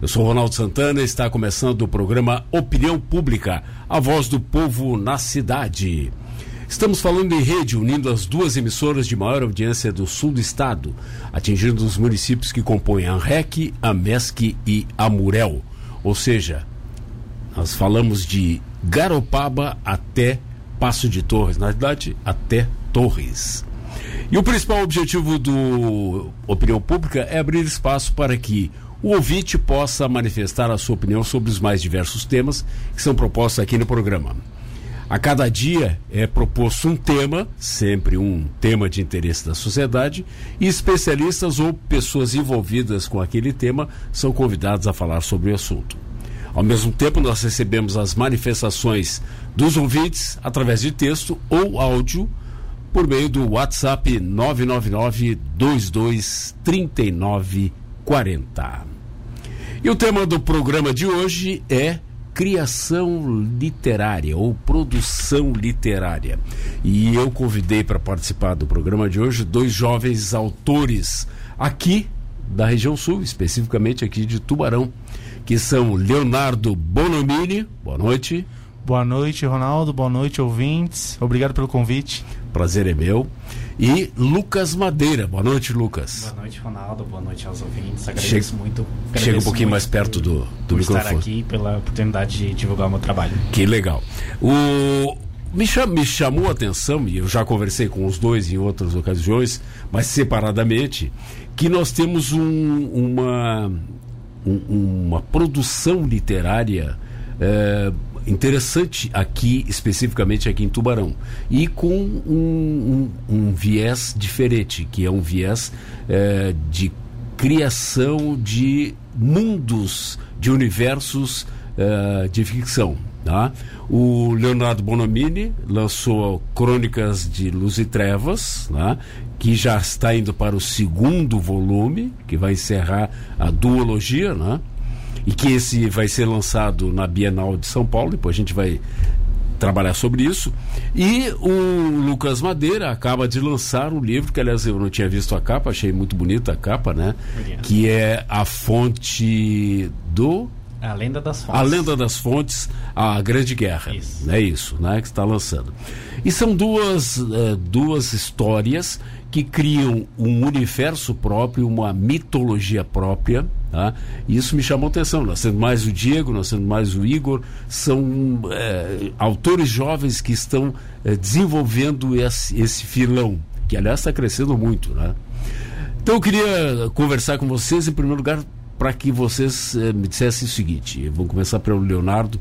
[0.00, 4.98] Eu sou Ronaldo Santana e está começando o programa Opinião Pública, a voz do povo
[4.98, 6.12] na cidade.
[6.68, 10.94] Estamos falando em rede, unindo as duas emissoras de maior audiência do sul do estado,
[11.32, 15.62] atingindo os municípios que compõem a REC, a MESC e a Murel.
[16.04, 16.66] Ou seja,
[17.56, 20.38] nós falamos de Garopaba até
[20.78, 23.64] Passo de Torres, na verdade, até Torres.
[24.30, 28.70] E o principal objetivo do Opinião Pública é abrir espaço para que
[29.02, 32.64] o ouvinte possa manifestar a sua opinião sobre os mais diversos temas
[32.94, 34.36] que são propostos aqui no programa.
[35.08, 40.26] A cada dia é proposto um tema, sempre um tema de interesse da sociedade,
[40.58, 45.96] e especialistas ou pessoas envolvidas com aquele tema são convidados a falar sobre o assunto.
[46.52, 49.22] Ao mesmo tempo, nós recebemos as manifestações
[49.54, 52.28] dos ouvintes através de texto ou áudio
[52.92, 57.72] por meio do WhatsApp 999 22 39
[58.06, 58.86] 40.
[59.82, 61.98] E o tema do programa de hoje é
[62.32, 66.38] criação literária ou produção literária.
[66.84, 71.26] E eu convidei para participar do programa de hoje dois jovens autores
[71.58, 72.06] aqui
[72.48, 74.92] da região sul, especificamente aqui de Tubarão,
[75.44, 77.66] que são Leonardo Bonomini.
[77.82, 78.46] Boa noite.
[78.84, 79.92] Boa noite, Ronaldo.
[79.92, 81.18] Boa noite, ouvintes.
[81.20, 82.24] Obrigado pelo convite.
[82.52, 83.26] Prazer é meu.
[83.78, 85.26] E Lucas Madeira.
[85.26, 86.30] Boa noite, Lucas.
[86.30, 87.04] Boa noite, Ronaldo.
[87.04, 88.08] Boa noite aos ouvintes.
[88.08, 88.86] Agradeço chega, muito.
[89.08, 91.04] Agradeço chega um pouquinho mais perto do, do por microfone.
[91.04, 93.32] estar aqui pela oportunidade de divulgar o meu trabalho.
[93.52, 94.02] Que legal.
[94.40, 95.16] O,
[95.52, 98.94] me, cham, me chamou a atenção, e eu já conversei com os dois em outras
[98.94, 99.60] ocasiões,
[99.92, 101.12] mas separadamente,
[101.54, 103.70] que nós temos um, uma,
[104.46, 106.96] um, uma produção literária.
[107.38, 107.92] É,
[108.26, 111.14] interessante aqui, especificamente aqui em Tubarão.
[111.50, 115.72] E com um, um, um viés diferente, que é um viés
[116.08, 116.90] é, de
[117.36, 121.46] criação de mundos, de universos
[121.76, 122.96] é, de ficção.
[123.24, 123.52] Tá?
[123.90, 128.98] O Leonardo Bonomini lançou Crônicas de Luz e Trevas, tá?
[129.36, 134.60] que já está indo para o segundo volume, que vai encerrar a duologia, né?
[135.26, 138.80] E que esse vai ser lançado na Bienal de São Paulo, depois a gente vai
[139.58, 140.52] trabalhar sobre isso.
[140.94, 145.34] E o Lucas Madeira acaba de lançar um livro, que aliás eu não tinha visto
[145.34, 147.14] a capa, achei muito bonita a capa, né?
[147.62, 150.48] Que é A Fonte do.
[150.80, 151.60] A Lenda das Fontes.
[151.60, 153.94] A Lenda das Fontes, a Grande Guerra.
[153.94, 154.30] Isso.
[154.30, 155.00] É isso, né?
[155.00, 155.72] Que está lançando.
[156.24, 159.00] E são duas, uh, duas histórias
[159.30, 163.46] que criam um universo próprio, uma mitologia própria.
[163.76, 163.92] Tá?
[164.26, 165.22] E isso me chamou atenção.
[165.34, 170.72] Temos mais o Diego, temos mais o Igor, são é, autores jovens que estão
[171.04, 173.38] é, desenvolvendo esse, esse filão,
[173.68, 174.94] que aliás está crescendo muito.
[174.94, 175.14] Né?
[176.02, 178.42] Então eu queria conversar com vocês, em primeiro lugar,
[178.78, 182.40] para que vocês é, me dissessem o seguinte: vamos começar pelo Leonardo.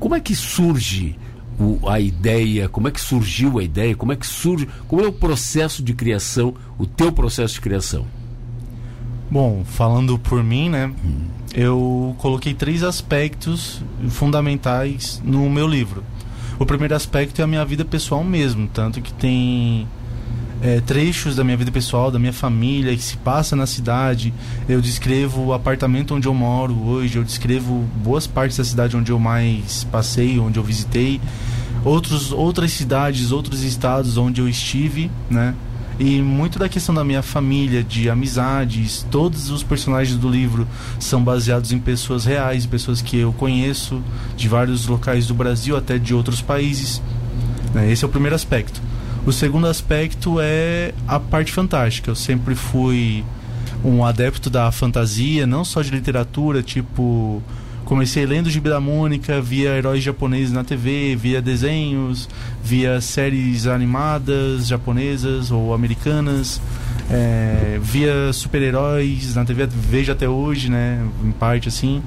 [0.00, 1.16] como é que surge
[1.60, 5.06] o, a ideia, como é que surgiu a ideia, como é que surge, como é
[5.06, 8.04] o processo de criação, o teu processo de criação?
[9.32, 11.22] Bom, falando por mim, né, hum.
[11.54, 16.04] eu coloquei três aspectos fundamentais no meu livro.
[16.58, 19.88] O primeiro aspecto é a minha vida pessoal mesmo, tanto que tem
[20.60, 24.34] é, trechos da minha vida pessoal, da minha família, que se passa na cidade.
[24.68, 29.12] Eu descrevo o apartamento onde eu moro hoje, eu descrevo boas partes da cidade onde
[29.12, 31.18] eu mais passei, onde eu visitei,
[31.86, 35.54] outros, outras cidades, outros estados onde eu estive, né?
[36.04, 40.66] E muito da questão da minha família, de amizades, todos os personagens do livro
[40.98, 44.02] são baseados em pessoas reais, pessoas que eu conheço
[44.36, 47.00] de vários locais do Brasil, até de outros países.
[47.72, 47.92] Né?
[47.92, 48.82] Esse é o primeiro aspecto.
[49.24, 52.10] O segundo aspecto é a parte fantástica.
[52.10, 53.24] Eu sempre fui
[53.84, 57.40] um adepto da fantasia, não só de literatura, tipo
[57.84, 62.28] comecei lendo Gibi da Mônica, via heróis japoneses na TV, via desenhos,
[62.62, 66.60] via séries animadas japonesas ou americanas,
[67.10, 72.02] é, via super-heróis na TV, vejo até hoje, né, em parte assim.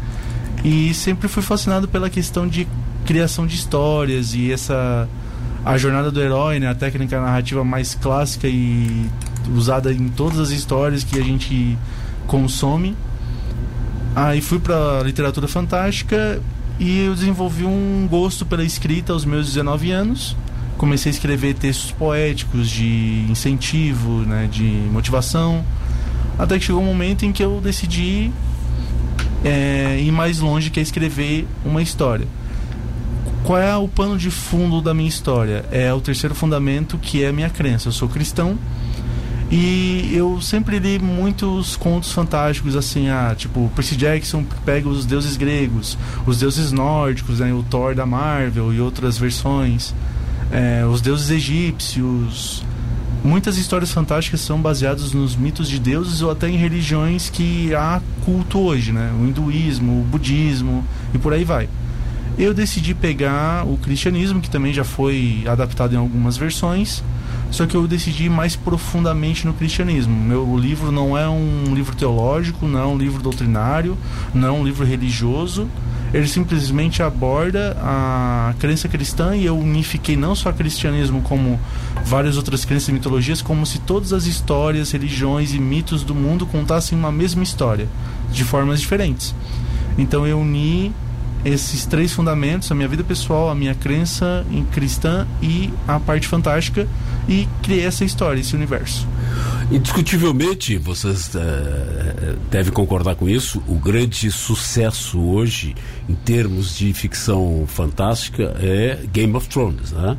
[0.63, 2.67] E sempre fui fascinado pela questão de
[3.05, 5.07] criação de histórias e essa
[5.63, 9.07] a jornada do herói, né, a técnica narrativa mais clássica e
[9.55, 11.77] usada em todas as histórias que a gente
[12.27, 12.95] consome.
[14.15, 16.41] Aí fui para literatura fantástica
[16.79, 20.37] e eu desenvolvi um gosto pela escrita aos meus 19 anos.
[20.77, 25.65] Comecei a escrever textos poéticos de incentivo, né, de motivação,
[26.39, 28.31] até que chegou um momento em que eu decidi
[29.43, 32.27] é, ir mais longe, que é escrever uma história.
[33.43, 35.65] Qual é o pano de fundo da minha história?
[35.71, 37.89] É o terceiro fundamento, que é a minha crença.
[37.89, 38.57] Eu sou cristão
[39.51, 45.37] E eu sempre li muitos contos fantásticos, assim, ah, tipo, Percy Jackson pega os deuses
[45.37, 49.93] gregos, os deuses nórdicos, né, o Thor da Marvel e outras versões,
[50.51, 52.63] é, os deuses egípcios.
[53.23, 58.01] Muitas histórias fantásticas são baseadas nos mitos de deuses ou até em religiões que há
[58.23, 59.11] culto hoje, né?
[59.19, 61.67] O hinduísmo, o budismo e por aí vai.
[62.37, 67.03] Eu decidi pegar o cristianismo, que também já foi adaptado em algumas versões,
[67.51, 70.13] só que eu decidi ir mais profundamente no cristianismo.
[70.13, 73.97] Meu livro não é um livro teológico, não é um livro doutrinário,
[74.33, 75.67] não é um livro religioso.
[76.13, 81.59] Ele simplesmente aborda a crença cristã e eu unifiquei não só o cristianismo como
[82.05, 86.45] várias outras crenças e mitologias, como se todas as histórias, religiões e mitos do mundo
[86.45, 87.87] contassem uma mesma história,
[88.31, 89.35] de formas diferentes.
[89.97, 90.93] Então eu uni
[91.45, 96.27] esses três fundamentos, a minha vida pessoal, a minha crença em cristã e a parte
[96.27, 96.87] fantástica
[97.29, 99.07] e criei essa história, esse universo.
[99.71, 105.75] Indiscutivelmente, vocês uh, devem concordar com isso, o grande sucesso hoje,
[106.09, 110.17] em termos de ficção fantástica, é Game of Thrones, né?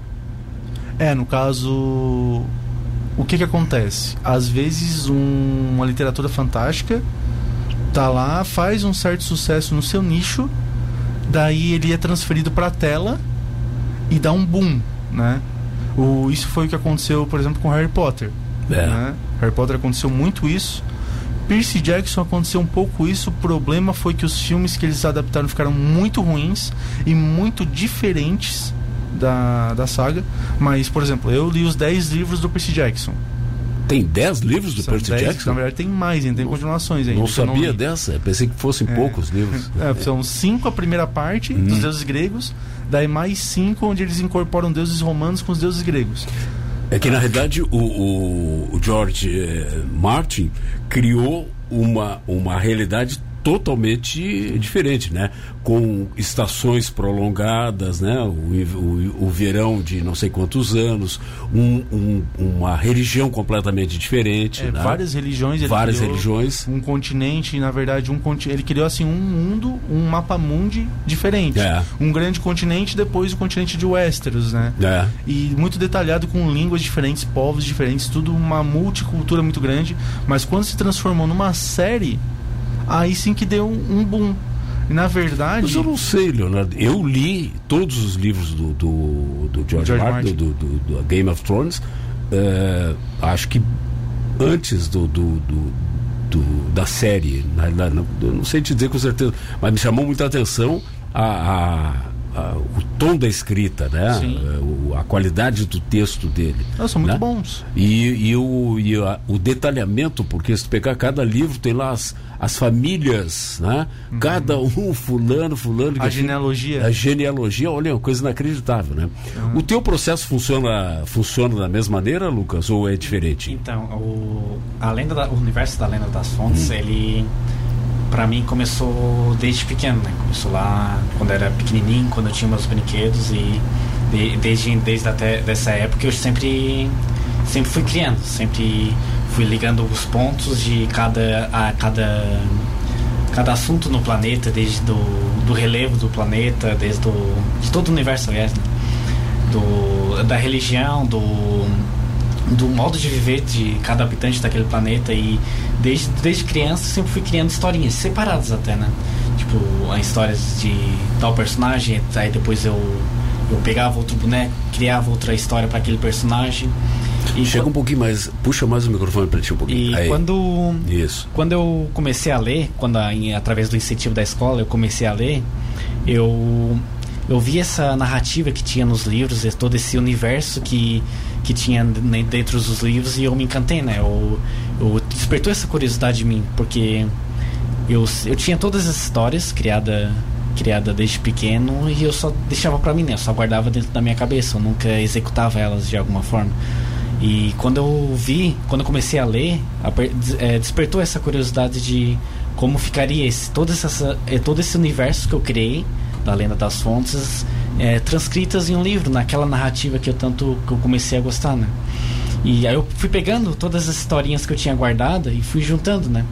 [0.98, 2.44] É, no caso,
[3.16, 4.16] o que que acontece?
[4.24, 7.02] Às vezes um, uma literatura fantástica
[7.92, 10.50] tá lá, faz um certo sucesso no seu nicho,
[11.30, 13.18] daí ele é transferido para a tela
[14.10, 14.80] e dá um boom,
[15.12, 15.40] né?
[15.96, 18.30] O, isso foi o que aconteceu, por exemplo, com Harry Potter.
[18.70, 18.86] É.
[18.86, 19.14] Né?
[19.40, 20.82] Harry Potter aconteceu muito isso.
[21.48, 23.30] Percy Jackson aconteceu um pouco isso.
[23.30, 26.72] O problema foi que os filmes que eles adaptaram ficaram muito ruins
[27.06, 28.74] e muito diferentes
[29.14, 30.24] da, da saga.
[30.58, 33.14] Mas, por exemplo, eu li os 10 livros do Percy Jackson.
[33.88, 35.50] Tem 10 livros do Percy dez, Jackson?
[35.50, 37.20] Na verdade, tem mais, ainda tem continuações ainda.
[37.20, 38.20] Não sabia não dessa?
[38.24, 38.94] Pensei que fossem é.
[38.94, 39.70] poucos livros.
[39.78, 41.64] É, são cinco a primeira parte hum.
[41.64, 42.54] dos deuses gregos,
[42.90, 46.26] daí mais cinco onde eles incorporam deuses romanos com os deuses gregos.
[46.90, 50.50] É que na realidade o, o, o George eh, Martin
[50.88, 55.30] criou uma, uma realidade totalmente diferente, né?
[55.62, 58.18] Com estações prolongadas, né?
[58.18, 58.32] O,
[58.76, 61.20] o, o verão de não sei quantos anos,
[61.54, 64.82] um, um, uma religião completamente diferente, é, né?
[64.82, 65.62] Várias religiões.
[65.62, 66.66] várias religiões.
[66.66, 71.60] Um continente, na verdade, um ele criou assim um mundo, um mapa mundi diferente.
[71.60, 71.84] É.
[72.00, 74.72] Um grande continente, depois o continente de Westeros, né?
[74.82, 75.06] É.
[75.24, 79.96] E muito detalhado com línguas diferentes, povos diferentes, tudo uma multicultura muito grande.
[80.26, 82.18] Mas quando se transformou numa série
[82.86, 84.34] aí sim que deu um, boom.
[84.88, 85.62] Na verdade.
[85.62, 86.76] Mas eu não sei, Leonardo.
[86.78, 90.34] Eu li todos os livros do, do, do George, George, Martin, Martin.
[90.34, 91.78] Do, do, do, Game of Thrones.
[91.78, 93.60] Uh, acho que
[94.38, 95.72] antes do, do, do,
[96.72, 97.44] da série.
[97.56, 100.82] Na, na, não sei te dizer com certeza, mas me chamou muita atenção
[101.12, 101.94] a, a,
[102.36, 104.08] a o tom da escrita, né?
[104.94, 106.64] A, a, qualidade do texto dele.
[106.78, 107.18] Ah, são muito né?
[107.18, 107.64] bons.
[107.74, 112.14] E, e, o, e a, o detalhamento, porque se pegar cada livro, tem lá as
[112.38, 113.86] as famílias, né?
[114.12, 114.18] Uhum.
[114.18, 115.96] Cada um, fulano, fulano.
[116.00, 116.84] A genealogia.
[116.84, 119.08] A genealogia, olha, é uma coisa inacreditável, né?
[119.36, 119.58] Uhum.
[119.58, 123.52] O teu processo funciona, funciona da mesma maneira, Lucas, ou é diferente?
[123.52, 126.76] Então, o, a lenda da, o universo da Lenda das Fontes, uhum.
[126.76, 127.26] ele
[128.10, 130.12] para mim começou desde pequeno, né?
[130.22, 133.60] Começou lá quando era pequenininho, quando eu tinha meus brinquedos e
[134.10, 136.88] de, desde desde até dessa época eu sempre
[137.46, 138.94] sempre fui criando, sempre
[139.30, 142.40] fui ligando os pontos de cada a cada
[143.32, 144.94] cada assunto no planeta, desde do,
[145.44, 147.12] do relevo do planeta, desde do,
[147.60, 148.62] de todo o universo, aliás, né?
[149.52, 151.20] do, da religião, do,
[152.50, 155.38] do modo de viver de cada habitante daquele planeta e
[155.80, 158.88] desde, desde criança sempre fui criando historinhas separadas até, né?
[159.36, 159.58] Tipo,
[159.98, 160.72] histórias de
[161.20, 162.74] tal personagem, aí depois eu,
[163.50, 166.70] eu pegava outro boneco, criava outra história para aquele personagem.
[167.34, 167.70] E Chega quando...
[167.70, 169.90] um pouquinho mais, puxa mais o microfone para ti um pouquinho.
[169.90, 170.08] E Aí.
[170.08, 171.28] quando Isso.
[171.34, 172.96] quando eu comecei a ler, quando
[173.36, 175.42] através do incentivo da escola eu comecei a ler,
[176.06, 176.78] eu
[177.28, 181.02] eu vi essa narrativa que tinha nos livros, todo esse universo que
[181.42, 183.98] que tinha dentro dos livros e eu me encantei, né?
[183.98, 184.38] Eu,
[184.80, 187.06] eu despertou essa curiosidade em mim, porque
[187.88, 190.12] eu, eu tinha todas as histórias criada
[190.56, 193.12] criada desde pequeno e eu só deixava para mim, né?
[193.12, 196.50] Eu só guardava dentro da minha cabeça, eu nunca executava elas de alguma forma.
[197.20, 199.60] E quando eu vi, quando eu comecei a ler,
[200.38, 202.18] é, despertou essa curiosidade de
[202.56, 205.84] como ficaria esse, todo, essa, é, todo esse universo que eu criei
[206.26, 207.46] da Lenda das Fontes
[207.78, 211.56] é, transcritas em um livro, naquela narrativa que eu tanto que eu comecei a gostar,
[211.56, 211.68] né?
[212.44, 216.08] E aí eu fui pegando todas as historinhas que eu tinha guardado e fui juntando,
[216.08, 216.24] né?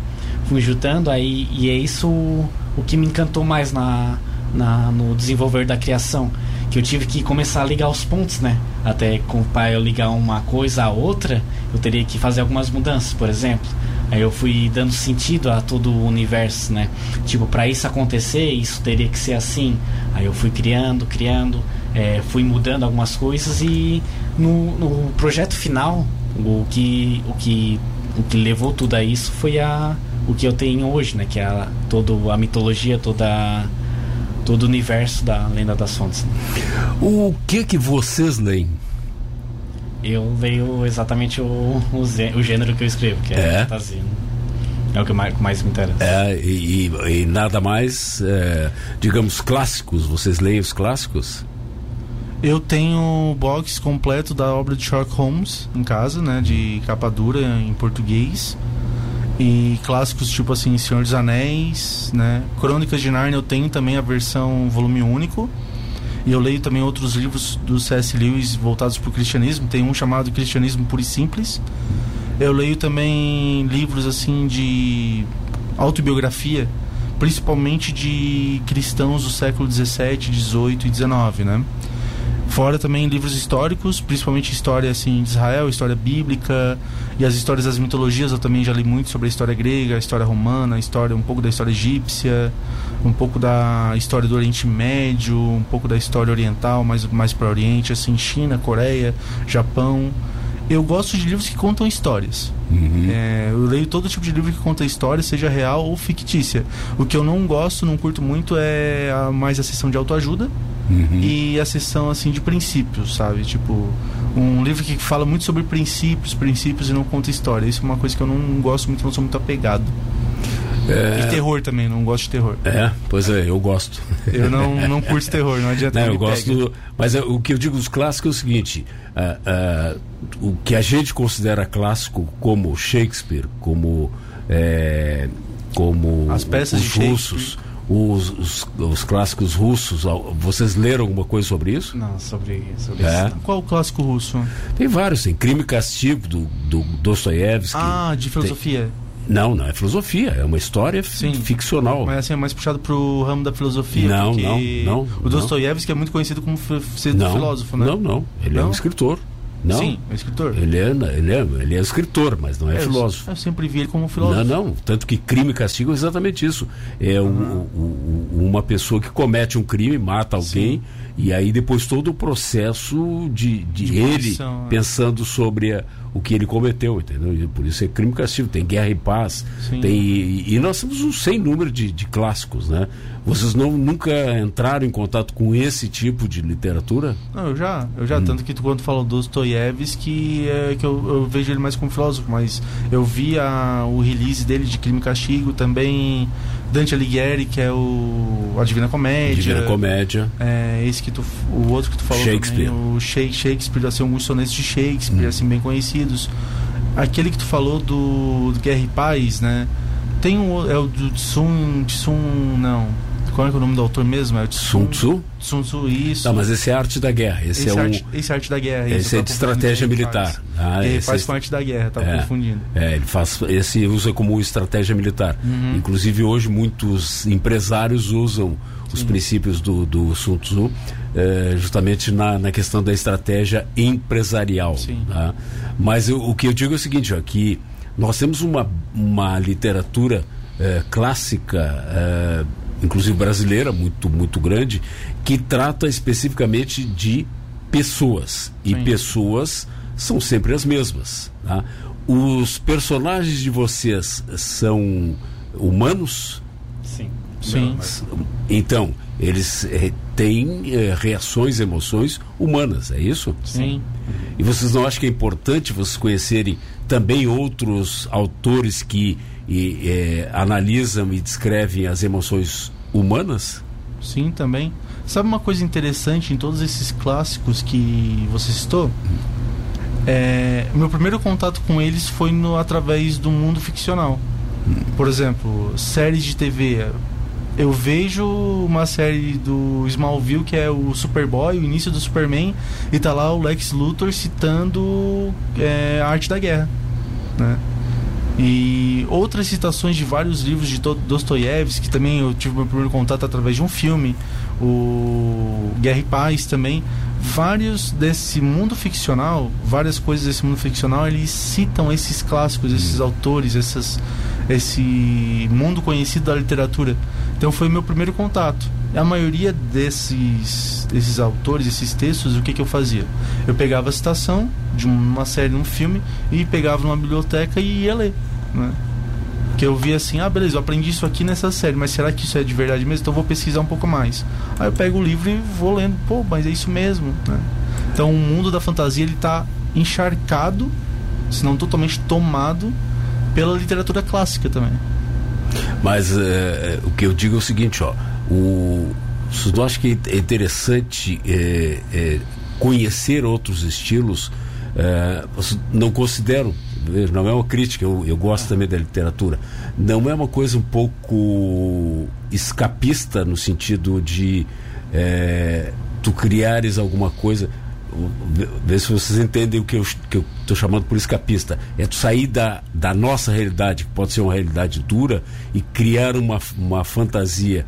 [0.47, 4.19] Fui juntando aí e é isso o, o que me encantou mais na,
[4.53, 6.31] na no desenvolver da criação
[6.71, 8.59] que eu tive que começar a ligar os pontos, né?
[8.85, 9.21] Até
[9.53, 11.41] para eu ligar uma coisa a outra,
[11.73, 13.71] eu teria que fazer algumas mudanças, por exemplo.
[14.15, 16.89] Aí eu fui dando sentido a todo o universo, né?
[17.27, 19.77] Tipo, para isso acontecer, isso teria que ser assim.
[20.15, 21.61] Aí eu fui criando, criando,
[21.93, 24.01] é, fui mudando algumas coisas e
[24.39, 26.07] no, no projeto final,
[26.37, 27.81] o que, o que
[28.17, 29.97] o que levou tudo a isso foi a
[30.29, 31.27] o que eu tenho hoje, né?
[31.29, 33.69] Que é a, toda a mitologia, toda
[34.47, 36.25] todo o universo da Lenda das Fontes.
[37.03, 38.69] O que que vocês leem?
[40.05, 43.59] Eu leio exatamente o, o, o gênero que eu escrevo, que é, é.
[43.63, 44.03] fantasia.
[44.95, 46.05] É o que mais, mais me interessa.
[46.05, 48.71] É, e, e nada mais, é,
[49.01, 50.07] digamos, clássicos.
[50.07, 51.45] Vocês leem os clássicos?
[52.41, 56.41] Eu tenho o box completo da obra de Sherlock Holmes em casa, né?
[56.41, 58.57] De capa dura em português.
[59.41, 62.43] E clássicos tipo assim, Senhor dos Anéis, né?
[62.61, 65.51] Crônicas de Narnia eu tenho também a versão volume único.
[66.27, 68.17] E eu leio também outros livros do C.S.
[68.17, 69.69] Lewis voltados para o cristianismo.
[69.69, 71.61] Tem um chamado Cristianismo Puro e Simples.
[72.41, 75.25] Eu leio também livros assim de
[75.77, 76.69] autobiografia,
[77.19, 81.63] principalmente de cristãos do século 17, 18 e 19, né?
[82.55, 86.79] Fora também livros históricos, principalmente história assim, de Israel, história bíblica
[87.19, 88.31] e as histórias das mitologias.
[88.31, 91.21] Eu também já li muito sobre a história grega, a história romana, a história um
[91.21, 92.53] pouco da história egípcia,
[93.05, 97.49] um pouco da história do Oriente Médio, um pouco da história oriental, mais mais para
[97.49, 99.13] o Oriente, assim, China, Coreia,
[99.49, 100.13] Japão.
[100.71, 102.53] Eu gosto de livros que contam histórias.
[102.71, 103.09] Uhum.
[103.11, 106.65] É, eu leio todo tipo de livro que conta história, seja real ou fictícia.
[106.97, 110.49] O que eu não gosto, não curto muito é a, mais a sessão de autoajuda
[110.89, 111.21] Uhum.
[111.21, 113.43] E a sessão assim de princípios, sabe?
[113.43, 113.89] Tipo,
[114.37, 117.67] um livro que fala muito sobre princípios, princípios e não conta história.
[117.67, 119.85] Isso é uma coisa que eu não gosto muito, não sou muito apegado.
[120.89, 121.21] É...
[121.21, 122.57] E terror também, não gosto de terror.
[122.65, 124.03] É, pois é, eu gosto.
[124.31, 126.01] Eu não, não curto terror, não adianta.
[126.05, 126.55] Não, eu gosto.
[126.55, 128.85] Do, mas é, o que eu digo dos clássicos é o seguinte:
[129.17, 134.13] uh, uh, o que a gente considera clássico, como Shakespeare, como.
[134.49, 135.29] É,
[135.75, 140.05] como As peças os russos os, os, os, clássicos russos.
[140.39, 141.97] Vocês leram alguma coisa sobre isso?
[141.97, 143.27] Não, sobre, sobre é.
[143.27, 143.37] isso.
[143.43, 144.43] Qual o clássico russo?
[144.77, 147.77] Tem vários, tem Crime e Castigo, do, do Dostoiévski.
[147.79, 148.81] Ah, de filosofia.
[148.81, 149.05] Tem...
[149.27, 152.05] Não, não é filosofia, é uma história Sim, ficcional.
[152.05, 154.09] Mas assim, é mais puxado pro ramo da filosofia.
[154.09, 155.09] Não, não, não.
[155.23, 156.59] O Dostoiévski é muito conhecido como
[156.97, 157.87] sendo filósofo, né?
[157.87, 158.25] Não, não.
[158.43, 158.63] Ele não?
[158.63, 159.19] é um escritor.
[159.65, 159.79] Não.
[159.79, 160.57] Sim, é escritor.
[160.59, 163.31] Ele é, ele é, ele é escritor, mas não é, é filósofo.
[163.31, 164.45] Eu sempre vi ele como filósofo.
[164.45, 164.75] Não, não.
[164.85, 166.69] Tanto que crime e castigo é exatamente isso.
[167.01, 167.67] É uhum.
[167.75, 167.79] o,
[168.35, 170.83] o, uma pessoa que comete um crime, mata alguém, Sim.
[171.17, 174.69] e aí depois todo o processo de, de, de ele é.
[174.69, 177.35] pensando sobre a, o que ele cometeu, entendeu?
[177.35, 178.49] E por isso é crime e castigo.
[178.49, 179.47] Tem guerra e paz.
[179.69, 179.81] Sim.
[179.81, 182.87] Tem, e, e nós temos um sem número de, de clássicos, né?
[183.25, 187.17] Vocês não, nunca entraram em contato com esse tipo de literatura?
[187.35, 187.89] Não, eu já.
[187.97, 188.25] Eu já, hum.
[188.25, 191.91] tanto que tu, quando falou do Dostoiévski, é, que eu, eu, vejo ele mais como
[191.91, 192.63] filósofo, mas
[192.93, 196.29] eu vi a, o release dele de Crime e Castigo, também
[196.71, 199.37] Dante Alighieri, que é o a Divina Comédia.
[199.37, 200.31] Divina Comédia.
[200.39, 202.67] É, esse que tu, o outro que tu falou Shakespeare.
[202.67, 205.29] Também, o Shakespeare, assim, alguns sonetos de Shakespeare, hum.
[205.29, 206.29] assim, bem conhecidos.
[206.95, 209.67] Aquele que tu falou do, do Guerra e Paz, né?
[210.21, 212.87] Tem um, é o do Tsun, Tsun, não
[213.35, 214.39] qual é, o nome do autor mesmo?
[214.39, 215.23] É o Sun Tzu?
[215.41, 216.29] Sun Tzu, isso.
[216.29, 217.41] Não, mas esse é arte da guerra.
[217.45, 218.89] Esse, esse é, arte, esse é arte da guerra.
[218.91, 220.43] Esse é de estratégia militar.
[220.57, 221.27] Ah, ele faz é...
[221.27, 222.61] parte da guerra, tá é, confundindo.
[222.75, 225.37] É, ele faz, esse usa como estratégia militar.
[225.45, 225.77] Uhum.
[225.77, 228.57] Inclusive hoje muitos empresários usam
[228.93, 229.07] os Sim.
[229.07, 230.71] princípios do, do Sun Tzu
[231.15, 234.77] é, justamente na, na questão da estratégia empresarial.
[235.09, 235.35] Tá?
[235.79, 237.61] Mas eu, o que eu digo é o seguinte, ó, que
[237.97, 240.25] nós temos uma, uma literatura
[240.59, 242.45] é, clássica é,
[242.85, 244.81] inclusive brasileira, muito, muito grande,
[245.25, 247.27] que trata especificamente de
[247.71, 248.53] pessoas.
[248.65, 248.85] E Sim.
[248.85, 251.33] pessoas são sempre as mesmas.
[251.45, 251.65] Tá?
[252.07, 255.17] Os personagens de vocês são
[255.55, 256.43] humanos?
[256.83, 257.11] Sim.
[257.41, 257.77] Sim.
[258.49, 263.37] Então, eles é, têm é, reações, emoções humanas, é isso?
[263.45, 263.83] Sim.
[264.39, 270.31] E vocês não acham que é importante vocês conhecerem também outros autores que e, é,
[270.33, 273.63] analisam e descrevem as emoções humanas?
[274.01, 274.73] Sim, também.
[275.07, 278.91] Sabe uma coisa interessante em todos esses clássicos que você citou?
[280.07, 284.19] É, meu primeiro contato com eles foi no, através do mundo ficcional.
[284.97, 286.87] Por exemplo, séries de TV.
[287.57, 292.55] Eu vejo uma série do Smallville que é o Superboy, o início do Superman,
[292.93, 296.69] e tá lá o Lex Luthor citando é, a arte da guerra.
[297.39, 297.59] Né?
[298.39, 303.25] E outras citações de vários livros de Dostoiévski, que também eu tive meu primeiro contato
[303.25, 304.17] através de um filme,
[304.61, 306.83] o Guerra e Paz também.
[307.27, 313.07] Vários desse mundo ficcional, várias coisas desse mundo ficcional, eles citam esses clássicos, esses uhum.
[313.07, 313.99] autores, essas,
[314.49, 316.95] esse mundo conhecido da literatura.
[317.37, 318.67] Então foi meu primeiro contato.
[318.95, 323.05] A maioria desses, desses autores, esses textos, o que, que eu fazia?
[323.49, 326.01] Eu pegava a citação de uma série, um filme,
[326.31, 328.15] e pegava numa biblioteca e ia ler.
[328.55, 328.71] Né?
[329.57, 332.25] Que eu via assim, ah, beleza, eu aprendi isso aqui nessa série, mas será que
[332.25, 333.03] isso é de verdade mesmo?
[333.03, 334.25] Então eu vou pesquisar um pouco mais.
[334.59, 337.15] Aí eu pego o livro e vou lendo, pô, mas é isso mesmo.
[337.29, 337.39] Né?
[337.93, 340.71] Então o mundo da fantasia ele está encharcado,
[341.31, 342.73] se não totalmente tomado,
[343.35, 344.73] pela literatura clássica também.
[345.83, 347.95] Mas é, o que eu digo é o seguinte, ó,
[348.31, 348.93] o,
[349.55, 352.21] eu acho que é interessante é, é,
[352.59, 354.31] conhecer outros estilos.
[354.77, 355.25] É,
[355.73, 356.55] não considero,
[357.13, 359.39] não é uma crítica, eu, eu gosto também da literatura.
[359.77, 364.47] Não é uma coisa um pouco escapista no sentido de
[364.93, 365.73] é,
[366.03, 367.49] tu criares alguma coisa
[368.65, 371.59] ver se vocês entendem o que eu estou chamando por escapista.
[371.79, 375.23] É tu sair da, da nossa realidade, que pode ser uma realidade dura,
[375.53, 377.65] e criar uma, uma fantasia.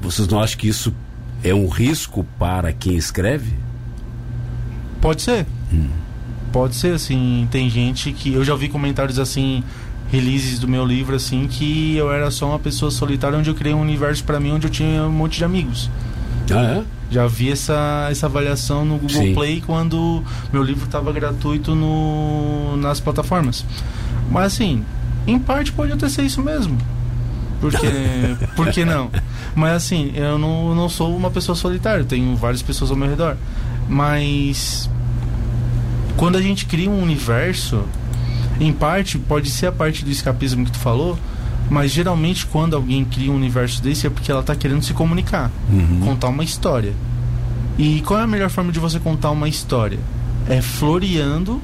[0.00, 0.94] Vocês não acham que isso
[1.42, 3.54] é um risco para quem escreve?
[5.00, 5.46] Pode ser.
[5.72, 5.88] Hum.
[6.52, 7.46] Pode ser, assim.
[7.50, 8.32] Tem gente que.
[8.32, 9.62] Eu já ouvi comentários assim,
[10.10, 13.74] releases do meu livro, assim, que eu era só uma pessoa solitária onde eu criei
[13.74, 15.90] um universo para mim onde eu tinha um monte de amigos.
[16.50, 16.84] Ah, é?
[17.10, 19.34] Já vi essa, essa avaliação no Google Sim.
[19.34, 20.22] Play quando
[20.52, 23.64] meu livro estava gratuito no, nas plataformas.
[24.30, 24.84] Mas assim,
[25.26, 26.78] em parte pode até ser isso mesmo.
[27.60, 27.86] Porque.
[28.54, 29.10] por que não?
[29.54, 33.36] Mas assim, eu não, não sou uma pessoa solitária, tenho várias pessoas ao meu redor.
[33.88, 34.90] Mas.
[36.16, 37.84] Quando a gente cria um universo,
[38.58, 41.18] em parte, pode ser a parte do escapismo que tu falou,
[41.68, 45.50] mas geralmente quando alguém cria um universo desse é porque ela está querendo se comunicar,
[45.70, 46.00] uhum.
[46.00, 46.94] contar uma história.
[47.78, 49.98] E qual é a melhor forma de você contar uma história?
[50.48, 51.60] É floreando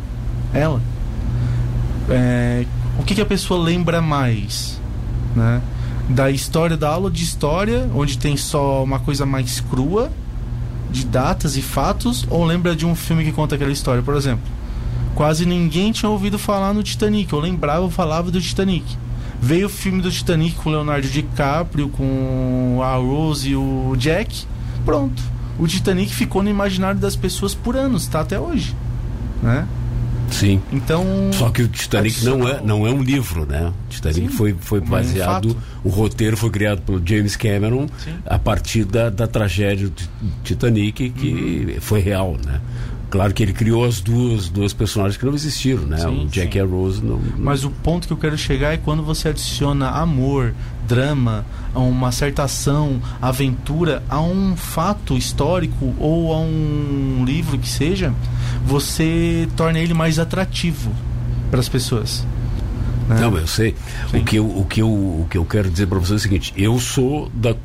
[0.52, 0.80] ela.
[2.10, 2.66] É,
[2.98, 4.78] o que, que a pessoa lembra mais?
[5.34, 5.62] Né?
[6.10, 10.10] Da história, da aula de história, onde tem só uma coisa mais crua,
[10.92, 14.02] de datas e fatos, ou lembra de um filme que conta aquela história?
[14.02, 14.44] Por exemplo,
[15.14, 17.32] quase ninguém tinha ouvido falar no Titanic.
[17.32, 18.96] Eu lembrava, eu falava do Titanic.
[19.40, 24.46] Veio o filme do Titanic com Leonardo DiCaprio, com a Rose e o Jack.
[24.84, 25.20] Pronto.
[25.58, 28.76] O Titanic ficou no imaginário das pessoas por anos, tá até hoje.
[29.42, 29.66] Né?
[30.32, 30.60] Sim.
[30.72, 31.04] Então.
[31.32, 33.72] Só que o Titanic não é, não é um livro, né?
[33.86, 35.56] O Titanic Sim, foi, foi baseado.
[35.84, 38.14] Um o roteiro foi criado pelo James Cameron Sim.
[38.24, 40.02] a partir da, da tragédia do
[40.44, 41.80] Titanic, que uhum.
[41.80, 42.60] foi real, né?
[43.12, 45.98] Claro que ele criou as duas, duas personagens que não existiram, né?
[45.98, 46.58] Sim, o Jack sim.
[46.58, 49.28] e a Rose não, não, Mas o ponto que eu quero chegar é quando você
[49.28, 50.54] adiciona amor,
[50.86, 58.12] drama, uma certa ação, aventura a um fato histórico ou a um livro que seja,
[58.64, 60.92] você torna ele mais atrativo
[61.50, 62.26] para as pessoas.
[63.08, 63.20] Né?
[63.20, 63.74] Não, eu sei.
[64.12, 66.18] O que eu, o, que eu, o que eu quero dizer para você é o
[66.18, 67.56] seguinte: eu sou da, uh,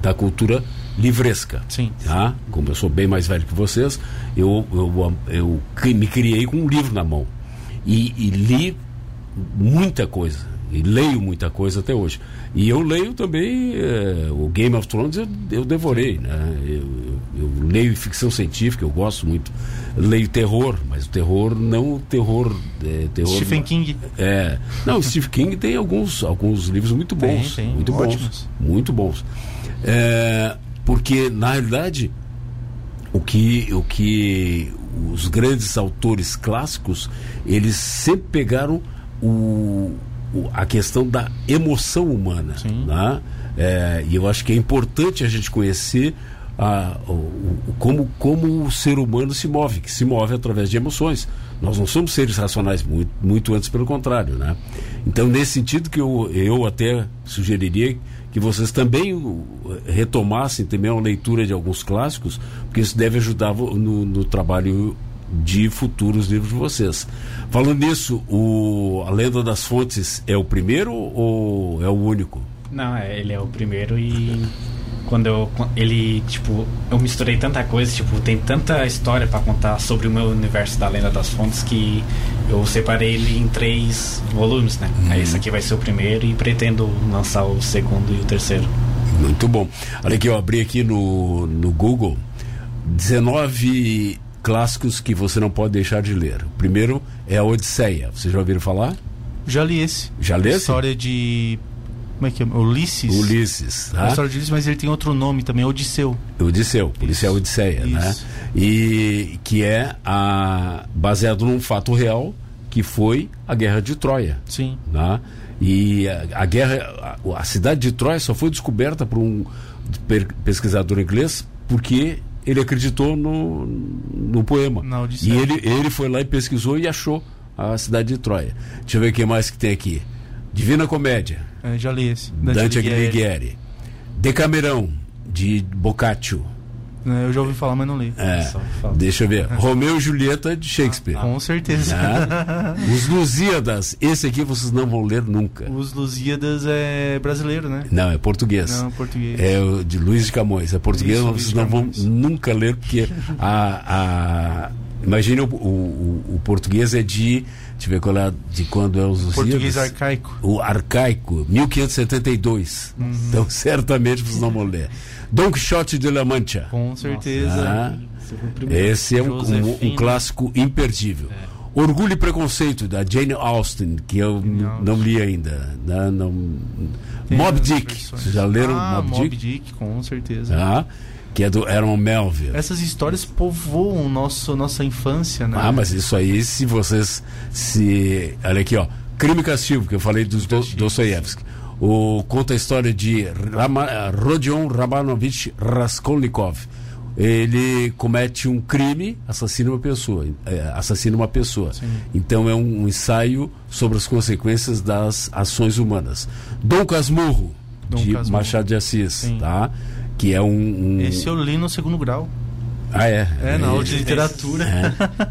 [0.00, 0.62] da cultura
[0.98, 1.62] livresca.
[1.68, 1.92] Sim.
[2.04, 2.34] Tá?
[2.50, 4.00] Como eu sou bem mais velho que vocês,
[4.36, 7.26] eu, eu, eu, eu me criei com um livro na mão.
[7.84, 8.76] E, e, li
[9.56, 10.55] muita coisa.
[10.72, 12.20] E leio muita coisa até hoje.
[12.54, 16.18] E eu leio também é, o Game of Thrones, eu, eu devorei.
[16.18, 16.58] Né?
[16.66, 19.52] Eu, eu, leio ficção científica, eu gosto muito.
[19.96, 23.36] Leio terror, mas o terror não o terror, é, terror.
[23.36, 23.96] Stephen King.
[24.18, 24.58] É.
[24.84, 27.54] Não, Stephen King tem alguns, alguns livros muito bons.
[27.54, 27.74] Tem, tem.
[27.74, 28.22] Muito Ótimos.
[28.22, 28.48] bons.
[28.58, 29.24] Muito bons.
[29.84, 32.10] É, porque, na realidade,
[33.12, 34.72] o que, o que
[35.12, 37.08] os grandes autores clássicos,
[37.44, 38.82] eles sempre pegaram
[39.22, 39.94] o
[40.52, 42.56] a questão da emoção humana.
[42.64, 43.22] Né?
[43.56, 46.14] É, e eu acho que é importante a gente conhecer
[46.58, 50.76] a, o, o, como, como o ser humano se move, que se move através de
[50.76, 51.28] emoções.
[51.60, 54.34] Nós não somos seres racionais, muito, muito antes pelo contrário.
[54.34, 54.56] Né?
[55.06, 57.96] Então, nesse sentido que eu, eu até sugeriria
[58.30, 59.18] que vocês também
[59.86, 64.94] retomassem também a leitura de alguns clássicos, porque isso deve ajudar no, no trabalho
[65.44, 67.06] de futuros livros de vocês.
[67.50, 72.42] Falando nisso, o A Lenda das Fontes é o primeiro ou é o único?
[72.70, 74.44] Não, é, ele é o primeiro e
[75.06, 80.08] quando eu ele tipo eu misturei tanta coisa tipo tem tanta história para contar sobre
[80.08, 82.02] o meu universo da lenda das fontes que
[82.50, 85.14] eu separei ele em três volumes né uhum.
[85.14, 88.66] esse aqui vai ser o primeiro e pretendo lançar o segundo e o terceiro
[89.20, 89.68] muito bom
[90.04, 92.16] olha aqui eu abri aqui no no Google
[92.84, 98.30] 19 clássicos que você não pode deixar de ler o primeiro é a Odisseia você
[98.30, 98.94] já ouviram falar
[99.46, 100.10] Já li esse.
[100.20, 100.58] Já lê esse?
[100.58, 101.58] História de.
[102.16, 102.46] Como é que é?
[102.46, 103.14] Ulisses.
[103.14, 103.94] Ulisses.
[103.94, 104.08] A Tá?
[104.08, 106.16] história de Ulisses, mas ele tem outro nome também, Odisseu.
[106.40, 108.10] Odisseu, policial Isso, Odisseia, né?
[108.10, 108.26] isso.
[108.54, 112.34] E que é a, baseado num fato real
[112.70, 114.38] que foi a Guerra de Troia.
[114.46, 114.76] Sim.
[114.92, 115.20] né?
[115.60, 119.44] E a, a guerra, a, a cidade de Troia só foi descoberta por um
[120.08, 124.82] per- pesquisador inglês porque ele acreditou no, no poema.
[125.22, 127.22] E ele, ele foi lá e pesquisou e achou
[127.58, 128.54] a cidade de Troia.
[128.82, 130.00] Deixa eu ver o que mais que tem aqui.
[130.52, 132.30] Divina Comédia, É, já li esse.
[132.32, 133.02] Dante Alighieri.
[133.06, 133.58] Alighieri.
[134.18, 134.90] Decamerão,
[135.26, 136.44] de Boccaccio.
[137.06, 138.12] É, Eu já ouvi falar, mas não li.
[138.18, 138.50] É,
[138.96, 139.46] deixa eu ver.
[139.46, 141.14] Romeu e Julieta, de Shakespeare.
[141.16, 141.96] Com certeza.
[141.96, 142.74] Né?
[142.94, 145.70] Os Lusíadas, esse aqui vocês não vão ler nunca.
[145.70, 147.84] Os Lusíadas é brasileiro, né?
[147.90, 148.82] Não, é português.
[148.82, 149.38] Não, português.
[149.40, 150.74] É o de Luiz de Camões.
[150.74, 154.66] É português, Isso, vocês não vão nunca ler, porque a.
[154.66, 154.70] a
[155.04, 155.56] imagine o, o,
[156.28, 157.44] o- o português é de.
[157.76, 159.34] Deixa eu ver qual é, de quando é os Lusíadas.
[159.34, 160.38] Português arcaico.
[160.42, 162.94] O arcaico, 1572.
[162.98, 163.12] Uhum.
[163.28, 164.88] Então, certamente vocês não vão ler.
[165.30, 166.66] Don Quixote de La Mancha.
[166.70, 167.52] Com certeza.
[167.68, 167.94] Ah,
[168.70, 171.28] Esse esse é um, um- um clássico imperdível.
[171.74, 174.42] Orgulho e Preconceito, da Jane Austen, que eu
[174.82, 175.76] não li ainda.
[175.86, 176.32] né, não-
[177.30, 177.92] Mob Dick.
[177.92, 178.22] versões.
[178.22, 179.74] Vocês já leram ah, Mob Dick?
[179.74, 180.56] com certeza.
[180.56, 180.84] Ah,
[181.36, 182.56] que é do Aaron Melville.
[182.56, 185.58] Essas histórias povoam nosso, nossa infância, né?
[185.60, 188.34] Ah, mas isso aí, se vocês se.
[188.42, 188.86] Olha aqui, ó.
[189.18, 191.42] Crime e Castigo, que eu falei dos do, Dostoiévski.
[191.78, 193.86] O, conta a história de Rama,
[194.18, 196.56] Rodion Rabanovich Raskolnikov.
[197.18, 200.26] Ele comete um crime, assassina uma pessoa.
[200.46, 201.70] é, assassina uma pessoa.
[202.14, 206.26] Então é um, um ensaio sobre as consequências das ações humanas.
[206.62, 207.54] Dom Casmurro,
[207.90, 208.32] Dom de Casmurro.
[208.32, 209.38] Machado de Assis, Sim.
[209.38, 209.70] tá?
[210.18, 210.96] Que é um.
[210.96, 212.28] um- Esse eu li no segundo grau.
[212.92, 213.28] Ah, é?
[213.42, 213.98] É, na aula de É.
[213.98, 214.64] literatura.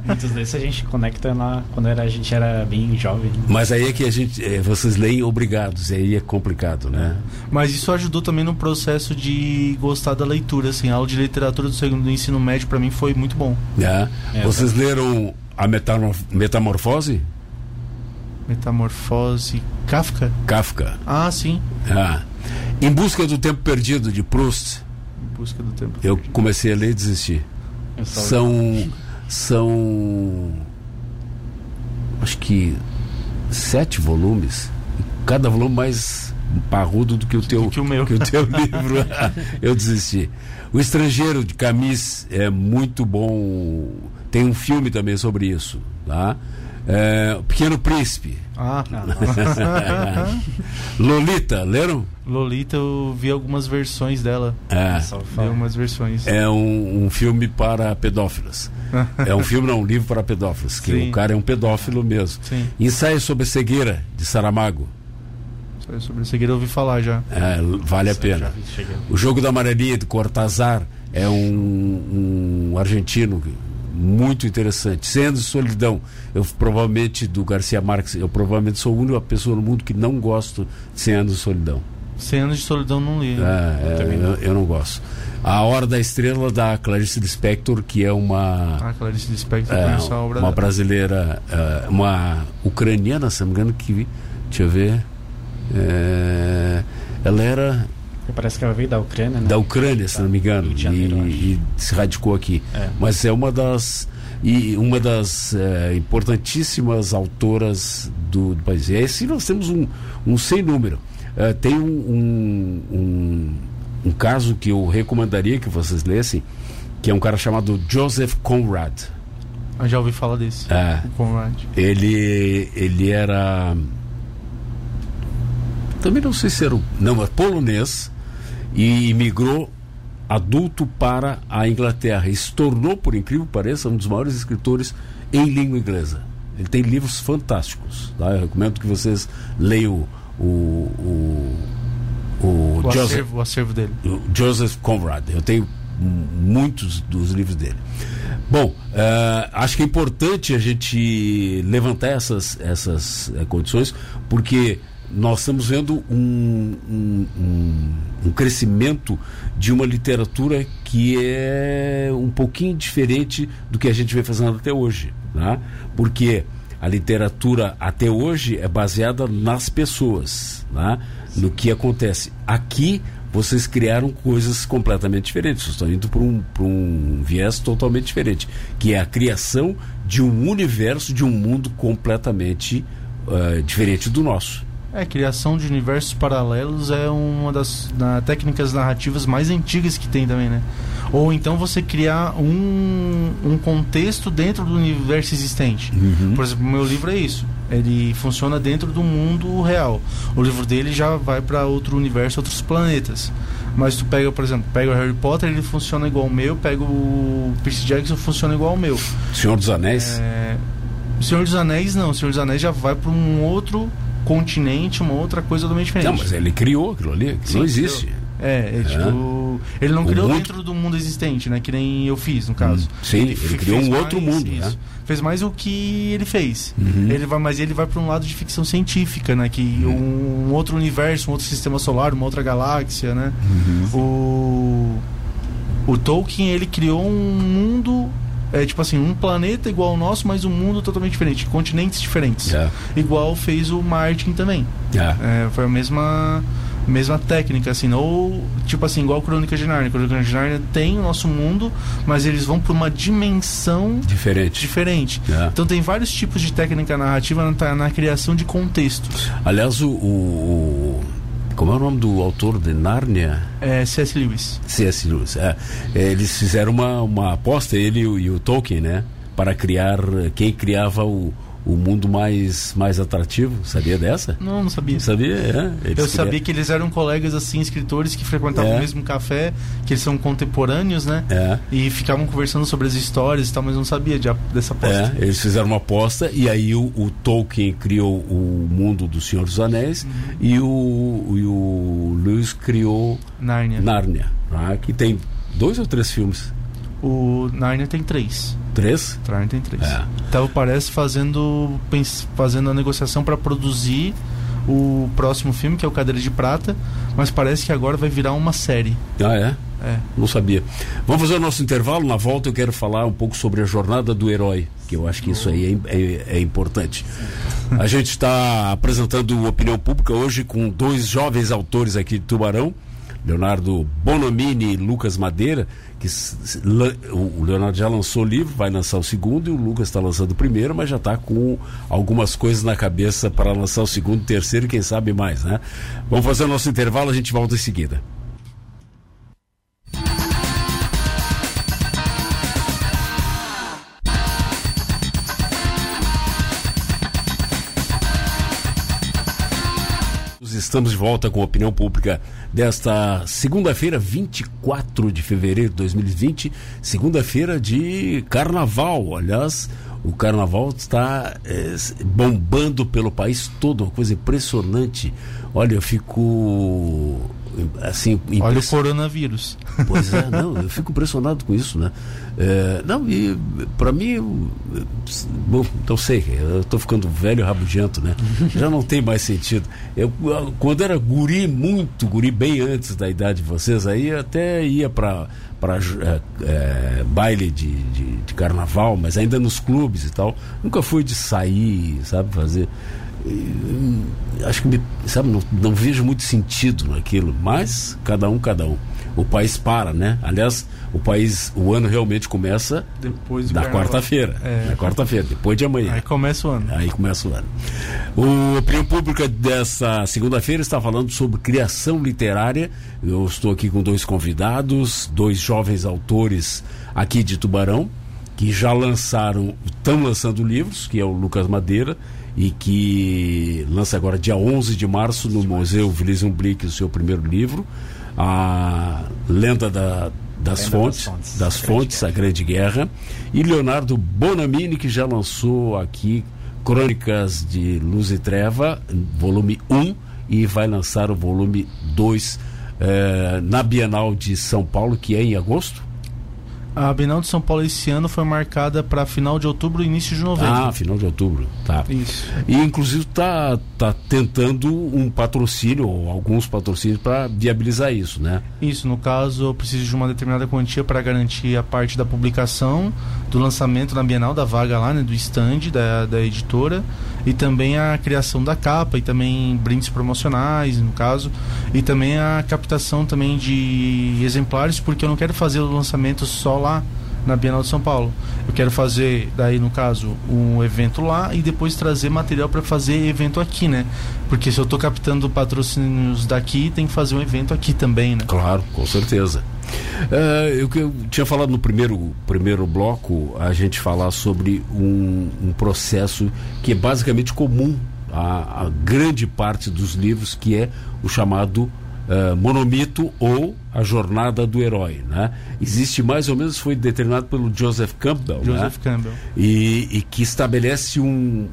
[0.06, 3.32] Muitos desses a gente conecta lá quando era, a gente era bem jovem.
[3.48, 7.16] Mas aí é que a gente, é, vocês leem obrigados, e aí é complicado, né?
[7.50, 10.90] Mas isso ajudou também no processo de gostar da leitura, assim.
[10.90, 13.56] A aula de literatura do segundo do ensino médio pra mim foi muito bom.
[13.78, 14.10] né?
[14.34, 17.22] É, vocês leram a Metamor- Metamorfose?
[18.48, 19.64] Metamorfose.
[19.88, 20.32] Kafka?
[20.46, 20.98] Kafka.
[21.08, 21.62] Ah, sim.
[21.90, 22.22] Ah.
[22.82, 24.82] Em Busca do Tempo Perdido, de Proust,
[25.24, 26.00] Em busca do tempo.
[26.04, 27.42] eu comecei a ler e desisti.
[28.04, 28.90] São.
[29.28, 30.52] São.
[32.22, 32.76] Acho que.
[33.52, 34.70] Sete volumes.
[35.26, 36.34] Cada volume mais
[36.70, 38.06] parrudo do que o teu, que o meu.
[38.06, 38.96] que o teu livro.
[39.62, 40.30] eu desisti.
[40.74, 43.90] O Estrangeiro de Camis é muito bom.
[44.30, 45.80] Tem um filme também sobre isso.
[46.06, 46.36] Tá?
[46.88, 48.38] É, Pequeno Príncipe.
[48.58, 48.84] Ah,
[51.00, 52.06] Lolita, leram?
[52.26, 54.56] Lolita, eu vi algumas versões dela.
[54.70, 55.00] É.
[55.00, 56.26] Vi algumas versões.
[56.26, 58.72] É um, um filme para pedófilos.
[59.26, 60.80] é um filme, não, um livro para pedófilos.
[60.80, 61.10] Que Sim.
[61.10, 62.44] o cara é um pedófilo mesmo.
[62.44, 62.68] Sim.
[62.80, 64.88] Ensaio sobre a cegueira, de Saramago.
[65.80, 67.22] Só Sobre a cegueira eu ouvi falar já.
[67.30, 68.52] É, vale a pena.
[68.76, 68.86] vi.
[69.10, 73.42] O Jogo da Amarelinha, de Cortázar, é um, um argentino
[73.96, 75.08] muito interessante.
[75.32, 76.02] De solidão.
[76.34, 80.20] Eu provavelmente, do Garcia Marques, eu provavelmente sou a única pessoa no mundo que não
[80.20, 81.82] gosto de 100 anos de solidão.
[82.18, 83.38] 100 anos de solidão não li.
[83.40, 85.02] É, é, também eu, eu não gosto.
[85.44, 88.78] A Hora da Estrela, da Clarice Lispector, que é uma...
[88.82, 93.54] Ah, Clarice Lispector, É, eu a obra uma brasileira, é, uma ucraniana, se não me
[93.54, 94.08] engano, que.
[94.50, 95.06] Deixa eu ver.
[95.76, 96.84] é,
[97.24, 97.88] ela era
[98.34, 99.48] Parece que ela veio da Ucrânia, né?
[99.48, 102.62] da Ucrânia, se não me engano, de Janeiro, e, e se radicou aqui.
[102.74, 102.90] É.
[103.00, 104.08] Mas é uma das.
[104.44, 108.90] E uma das é, importantíssimas autoras do, do país.
[108.90, 109.88] E assim nós temos um,
[110.26, 111.00] um sem número.
[111.38, 113.54] É, tem um, um,
[114.06, 116.44] um, caso que eu recomendaria que vocês lessem,
[117.02, 118.94] que é um cara chamado Joseph Conrad.
[119.80, 120.72] Eu já ouvi falar desse.
[120.72, 121.02] É.
[121.18, 121.54] Conrad.
[121.76, 123.76] Ele, ele era.
[126.02, 126.80] Também não sei se era.
[127.00, 128.12] Não, é polonês
[128.76, 129.70] e imigrou
[130.28, 132.28] adulto para a Inglaterra.
[132.28, 134.94] E se tornou, por incrível que pareça, um dos maiores escritores
[135.32, 136.22] em língua inglesa.
[136.58, 138.14] Ele tem livros fantásticos.
[138.18, 138.32] Tá?
[138.32, 139.28] Eu recomendo que vocês
[139.60, 140.08] leiam
[140.40, 141.58] o, o,
[142.42, 143.94] o, O Joseph, acervo, o acervo dele.
[144.06, 145.30] o Joseph Conrad.
[145.30, 145.68] Eu tenho
[146.00, 147.78] muitos dos livros dele.
[148.50, 153.94] Bom, eh, acho que é importante a gente levantar essas, essas eh, condições,
[154.30, 154.80] porque
[155.12, 157.94] nós estamos vendo um, um, um-
[158.28, 159.18] um crescimento
[159.58, 164.74] de uma literatura que é um pouquinho diferente do que a gente vem fazendo até
[164.74, 165.14] hoje.
[165.34, 165.60] Né?
[165.96, 166.44] Porque
[166.82, 170.98] a literatura até hoje é baseada nas pessoas, né?
[171.36, 172.32] no que acontece.
[172.48, 175.64] Aqui vocês criaram coisas completamente diferentes.
[175.64, 178.48] Vocês estão indo para um, um viés totalmente diferente,
[178.80, 179.76] que é a criação
[180.08, 182.86] de um universo, de um mundo completamente
[183.28, 184.65] uh, diferente do nosso.
[184.96, 190.26] É, criação de universos paralelos é uma das na, técnicas narrativas mais antigas que tem
[190.26, 190.62] também, né?
[191.12, 195.92] Ou então você criar um, um contexto dentro do universo existente.
[195.94, 196.32] Uhum.
[196.34, 197.46] Por exemplo, o meu livro é isso.
[197.70, 200.00] Ele funciona dentro do mundo real.
[200.34, 203.34] O livro dele já vai para outro universo, outros planetas.
[203.76, 206.82] Mas tu pega, por exemplo, pega o Harry Potter, ele funciona igual ao meu, pega
[206.82, 208.98] o Percy Jackson, funciona igual ao meu.
[209.34, 210.18] Senhor dos Anéis?
[210.22, 210.56] É...
[211.20, 213.92] Senhor dos Anéis não, Senhor dos Anéis já vai para um outro
[214.26, 216.12] continente, uma outra coisa totalmente diferente.
[216.12, 218.14] Não, mas ele criou aquilo ali, aquilo Sim, não existe.
[218.38, 220.38] É, é, tipo, ele não o criou mundo...
[220.38, 221.62] dentro do mundo existente, né?
[221.62, 222.88] Que nem eu fiz, no caso.
[222.88, 224.70] Hum, sim, ele, ele criou um mais, outro mundo, isso.
[224.70, 224.74] né?
[225.06, 226.76] Fez mais o que ele fez.
[226.78, 227.10] Uhum.
[227.10, 229.48] Ele vai, mas ele vai para um lado de ficção científica, né?
[229.48, 229.96] Que uhum.
[229.96, 233.32] um, um, outro universo, um outro sistema solar, uma outra galáxia, né?
[233.94, 234.00] Uhum.
[234.00, 235.00] O
[235.88, 238.10] o Tolkien ele criou um mundo
[238.54, 242.48] é tipo assim, um planeta igual ao nosso, mas um mundo totalmente diferente, continentes diferentes.
[242.48, 242.72] Yeah.
[242.96, 244.66] Igual fez o Martin também.
[244.94, 245.18] Yeah.
[245.22, 246.44] É, foi a mesma
[246.88, 249.90] mesma técnica, assim, ou tipo assim, igual Crônica de Narnia.
[249.90, 251.72] Crônica de Narnia tem o nosso mundo,
[252.06, 254.62] mas eles vão para uma dimensão diferente.
[254.62, 255.22] diferente.
[255.52, 259.32] Então tem vários tipos de técnica narrativa na, na criação de contextos.
[259.44, 261.04] Aliás, o, o,
[261.56, 263.42] como é o nome do autor de Nárnia?
[263.62, 264.18] É C.S.
[264.18, 264.60] Lewis.
[264.68, 265.08] C.S.
[265.08, 265.38] Lewis.
[265.38, 265.56] É.
[265.94, 269.04] Eles fizeram uma, uma aposta, ele e o, e o Tolkien, né?
[269.36, 270.00] Para criar
[270.34, 271.34] quem criava o,
[271.66, 273.66] o mundo mais, mais atrativo.
[273.66, 274.38] Sabia dessa?
[274.40, 275.00] Não, não sabia.
[275.00, 275.36] Sabia?
[275.36, 275.72] É.
[275.86, 278.76] Eles Eu sabia que eles eram colegas, assim, escritores que frequentavam é.
[278.78, 279.54] o mesmo café,
[279.86, 281.24] que eles são contemporâneos, né?
[281.30, 281.58] É.
[281.72, 285.16] E ficavam conversando sobre as histórias e tal, mas não sabia de, dessa aposta.
[285.18, 289.46] É, eles fizeram uma aposta e aí o, o Tolkien criou o mundo do Senhor
[289.46, 290.10] dos Anéis uhum.
[290.40, 293.82] e, o, e o Lewis criou Nárnia.
[293.82, 294.78] Nárnia, tá?
[294.78, 295.18] que tem
[295.56, 296.54] dois ou três filmes.
[297.02, 298.58] O Narnia tem três.
[298.76, 299.18] Três?
[299.50, 299.82] Tem três.
[299.82, 300.04] É.
[300.28, 301.80] Então parece fazendo,
[302.36, 304.14] fazendo a negociação para produzir
[304.68, 306.76] o próximo filme, que é o Cadeira de Prata,
[307.16, 308.96] mas parece que agora vai virar uma série.
[309.20, 309.56] Ah, é?
[309.84, 309.98] É.
[310.18, 310.64] Não sabia.
[311.06, 312.06] Vamos fazer o nosso intervalo.
[312.06, 315.22] Na volta eu quero falar um pouco sobre a jornada do herói, que eu acho
[315.22, 317.06] que isso aí é, é, é importante.
[317.72, 322.74] A gente está apresentando opinião pública hoje com dois jovens autores aqui de Tubarão,
[323.26, 325.68] Leonardo Bonomini e Lucas Madeira,
[326.00, 326.08] que
[327.12, 330.32] o Leonardo já lançou o livro, vai lançar o segundo e o Lucas está lançando
[330.32, 331.58] o primeiro, mas já está com
[331.90, 335.60] algumas coisas na cabeça para lançar o segundo, terceiro e quem sabe mais, né?
[336.10, 338.02] Vamos fazer o nosso intervalo, a gente volta em seguida.
[350.76, 352.20] Estamos de volta com a opinião pública
[352.52, 359.16] desta segunda-feira, 24 de fevereiro de 2020, segunda-feira de carnaval.
[359.16, 359.70] Aliás,
[360.04, 365.14] o carnaval está é, bombando pelo país todo, uma coisa impressionante.
[365.54, 367.22] Olha, eu fico
[367.82, 368.20] assim.
[368.42, 369.58] Olha o coronavírus.
[369.88, 371.92] Pois é, não, eu fico impressionado com isso, né?
[372.38, 373.38] É, não, e
[373.78, 374.50] para mim,
[375.48, 378.16] bom, não sei, eu estou ficando velho rabugento, né?
[378.56, 379.68] Já não tem mais sentido.
[379.96, 380.12] Eu,
[380.58, 385.28] quando era guri, muito guri, bem antes da idade de vocês, aí até ia para
[385.60, 390.36] para é, é, baile de, de, de, carnaval, mas ainda nos clubes e tal.
[390.64, 392.68] Nunca fui de sair, sabe, fazer
[394.46, 398.78] acho que me, sabe, não, não, vejo muito sentido naquilo, mas cada um, cada um.
[399.16, 400.20] O país para, né?
[400.22, 404.36] Aliás, o país, o ano realmente começa depois da quarta-feira.
[404.44, 404.70] É.
[404.72, 405.94] Na quarta-feira, depois de amanhã.
[405.94, 406.68] Aí começa o ano.
[406.72, 407.48] Aí começa o ano.
[408.16, 412.70] O Opinião Pública dessa segunda-feira está falando sobre criação literária.
[413.02, 416.62] Eu estou aqui com dois convidados, dois jovens autores
[416.94, 417.90] aqui de Tubarão,
[418.36, 421.98] que já lançaram, estão lançando livros, que é o Lucas Madeira
[422.38, 427.26] e que lança agora dia 11 de março no Museu Wilson Blick o seu primeiro
[427.26, 427.66] livro,
[428.18, 432.90] a Lenda da, das, Lenda fontes, das Fontes, das a, fontes grande a Grande Guerra,
[433.34, 436.24] e Leonardo Bonamini, que já lançou aqui
[436.64, 438.82] Crônicas de Luz e Treva,
[439.20, 439.96] volume 1,
[440.28, 442.40] e vai lançar o volume 2
[442.80, 445.84] eh, na Bienal de São Paulo, que é em agosto.
[446.76, 450.14] A Bienal de São Paulo esse ano foi marcada para final de outubro e início
[450.14, 450.54] de novembro.
[450.54, 451.86] Ah, final de outubro, tá.
[451.88, 452.30] Isso.
[452.48, 458.44] E inclusive tá, tá tentando um patrocínio ou alguns patrocínios para viabilizar isso, né?
[458.62, 462.92] Isso, no caso, eu preciso de uma determinada quantia para garantir a parte da publicação,
[463.36, 466.82] do lançamento na Bienal da vaga lá, né, do stand da, da editora
[467.26, 471.30] e também a criação da capa e também brindes promocionais, no caso,
[471.74, 476.58] e também a captação também de exemplares, porque eu não quero fazer o lançamento só
[476.58, 476.82] lá
[477.28, 478.14] na Bienal de São Paulo.
[478.48, 483.06] Eu quero fazer, daí no caso, um evento lá e depois trazer material para fazer
[483.06, 483.86] evento aqui, né?
[484.30, 488.24] Porque se eu estou captando patrocínios daqui, tem que fazer um evento aqui também, né?
[488.26, 489.44] Claro, com certeza.
[490.12, 495.54] Uh, eu, eu tinha falado no primeiro, primeiro bloco a gente falar sobre um, um
[495.54, 497.78] processo que é basicamente comum
[498.12, 500.70] a, a, grande parte dos livros, que é
[501.04, 501.64] o chamado
[502.08, 505.04] uh, monomito ou a jornada do herói.
[505.08, 505.32] Né?
[505.62, 508.40] Existe mais ou menos, foi determinado pelo Joseph Campbell.
[508.40, 508.46] Né?
[508.46, 508.84] Joseph né?
[508.84, 509.14] Campbell.
[509.36, 511.48] E, e, que estabelece um.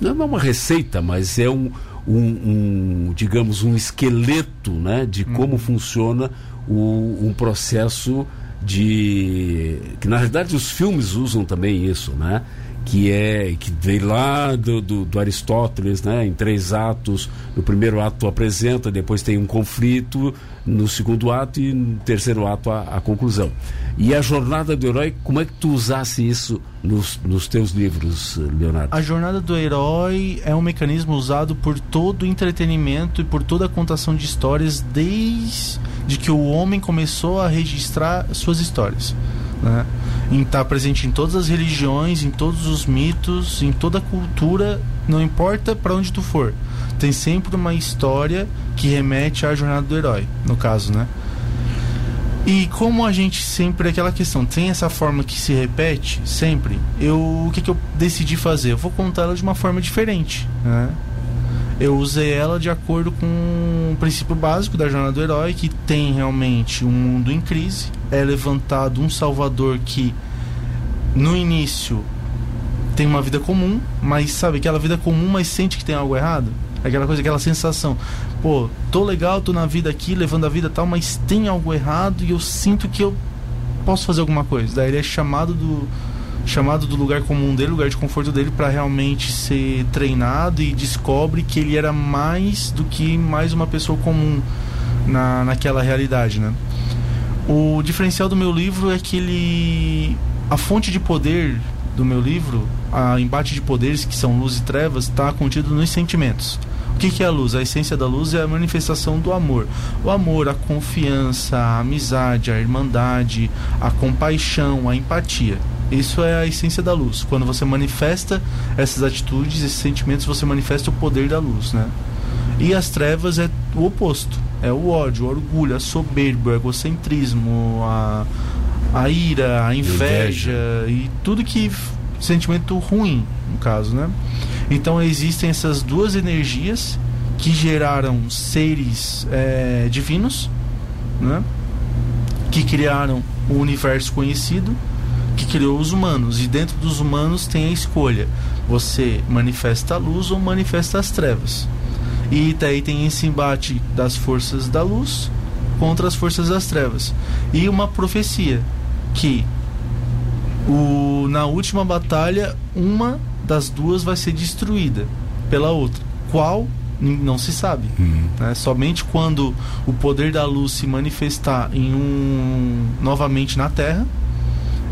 [0.00, 1.72] Não é uma receita, mas é um,
[2.06, 5.58] um, um digamos, um esqueleto né, de como uhum.
[5.58, 6.30] funciona
[6.68, 8.26] o, um processo
[8.62, 9.78] de.
[10.00, 12.42] que na verdade os filmes usam também isso, né?
[12.88, 17.28] que é que vem lá do, do, do, Aristóteles, né, em três atos.
[17.54, 20.32] No primeiro ato apresenta, depois tem um conflito,
[20.64, 23.52] no segundo ato e no terceiro ato a, a conclusão.
[24.00, 28.36] E a jornada do herói, como é que tu usasse isso nos, nos teus livros,
[28.36, 28.94] Leonardo?
[28.94, 33.66] A jornada do herói é um mecanismo usado por todo o entretenimento e por toda
[33.66, 39.14] a contação de histórias desde que o homem começou a registrar suas histórias.
[39.60, 39.84] Né?
[40.30, 44.00] em estar tá presente em todas as religiões, em todos os mitos, em toda a
[44.00, 46.52] cultura, não importa para onde tu for.
[46.98, 51.06] Tem sempre uma história que remete à jornada do herói, no caso, né?
[52.48, 57.44] E como a gente sempre aquela questão tem essa forma que se repete sempre, eu
[57.46, 58.72] o que, que eu decidi fazer?
[58.72, 60.88] Eu vou contar ela de uma forma diferente, né?
[61.78, 63.26] Eu usei ela de acordo com
[63.92, 68.24] o princípio básico da jornada do herói, que tem realmente um mundo em crise, é
[68.24, 70.14] levantado um salvador que
[71.14, 72.02] no início
[72.96, 76.50] tem uma vida comum, mas sabe aquela vida comum, mas sente que tem algo errado?
[76.82, 77.94] Aquela coisa, aquela sensação,
[78.42, 82.24] pô, tô legal, tô na vida aqui, levando a vida tal, mas tem algo errado
[82.24, 83.14] e eu sinto que eu
[83.84, 84.76] posso fazer alguma coisa.
[84.76, 85.88] Daí ele é chamado do
[86.46, 91.42] chamado do lugar comum dele, lugar de conforto dele, para realmente ser treinado e descobre
[91.42, 94.40] que ele era mais do que mais uma pessoa comum
[95.06, 96.52] na, naquela realidade, né?
[97.48, 100.16] O diferencial do meu livro é que ele.
[100.50, 101.58] A fonte de poder
[101.96, 105.90] do meu livro, a embate de poderes, que são luz e trevas, está contido nos
[105.90, 106.58] sentimentos.
[106.98, 107.54] O que, que é a luz?
[107.54, 109.68] A essência da luz é a manifestação do amor.
[110.02, 113.48] O amor, a confiança, a amizade, a irmandade,
[113.80, 115.58] a compaixão, a empatia.
[115.92, 117.22] Isso é a essência da luz.
[117.22, 118.42] Quando você manifesta
[118.76, 121.88] essas atitudes, esses sentimentos, você manifesta o poder da luz, né?
[122.58, 124.36] E as trevas é o oposto.
[124.60, 128.26] É o ódio, o orgulho, a soberba, o egocentrismo, a,
[128.92, 130.84] a ira, a inveja, inveja.
[130.88, 131.70] e tudo que
[132.18, 134.10] sentimento ruim, no caso, né?
[134.70, 136.98] Então existem essas duas energias
[137.38, 140.50] que geraram seres é, divinos,
[141.20, 141.42] né?
[142.50, 144.76] Que criaram o universo conhecido
[145.38, 146.42] que criou os humanos.
[146.42, 148.28] E dentro dos humanos tem a escolha:
[148.68, 151.66] você manifesta a luz ou manifesta as trevas.
[152.30, 155.30] E daí tem esse embate das forças da luz
[155.78, 157.14] contra as forças das trevas.
[157.54, 158.60] E uma profecia
[159.14, 159.46] que
[160.68, 165.08] o, na última batalha uma das duas vai ser destruída
[165.50, 166.04] pela outra.
[166.30, 166.68] Qual
[167.00, 167.88] não se sabe.
[167.98, 168.28] Uhum.
[168.38, 168.54] Né?
[168.54, 169.54] Somente quando
[169.86, 174.06] o poder da luz se manifestar em um novamente na Terra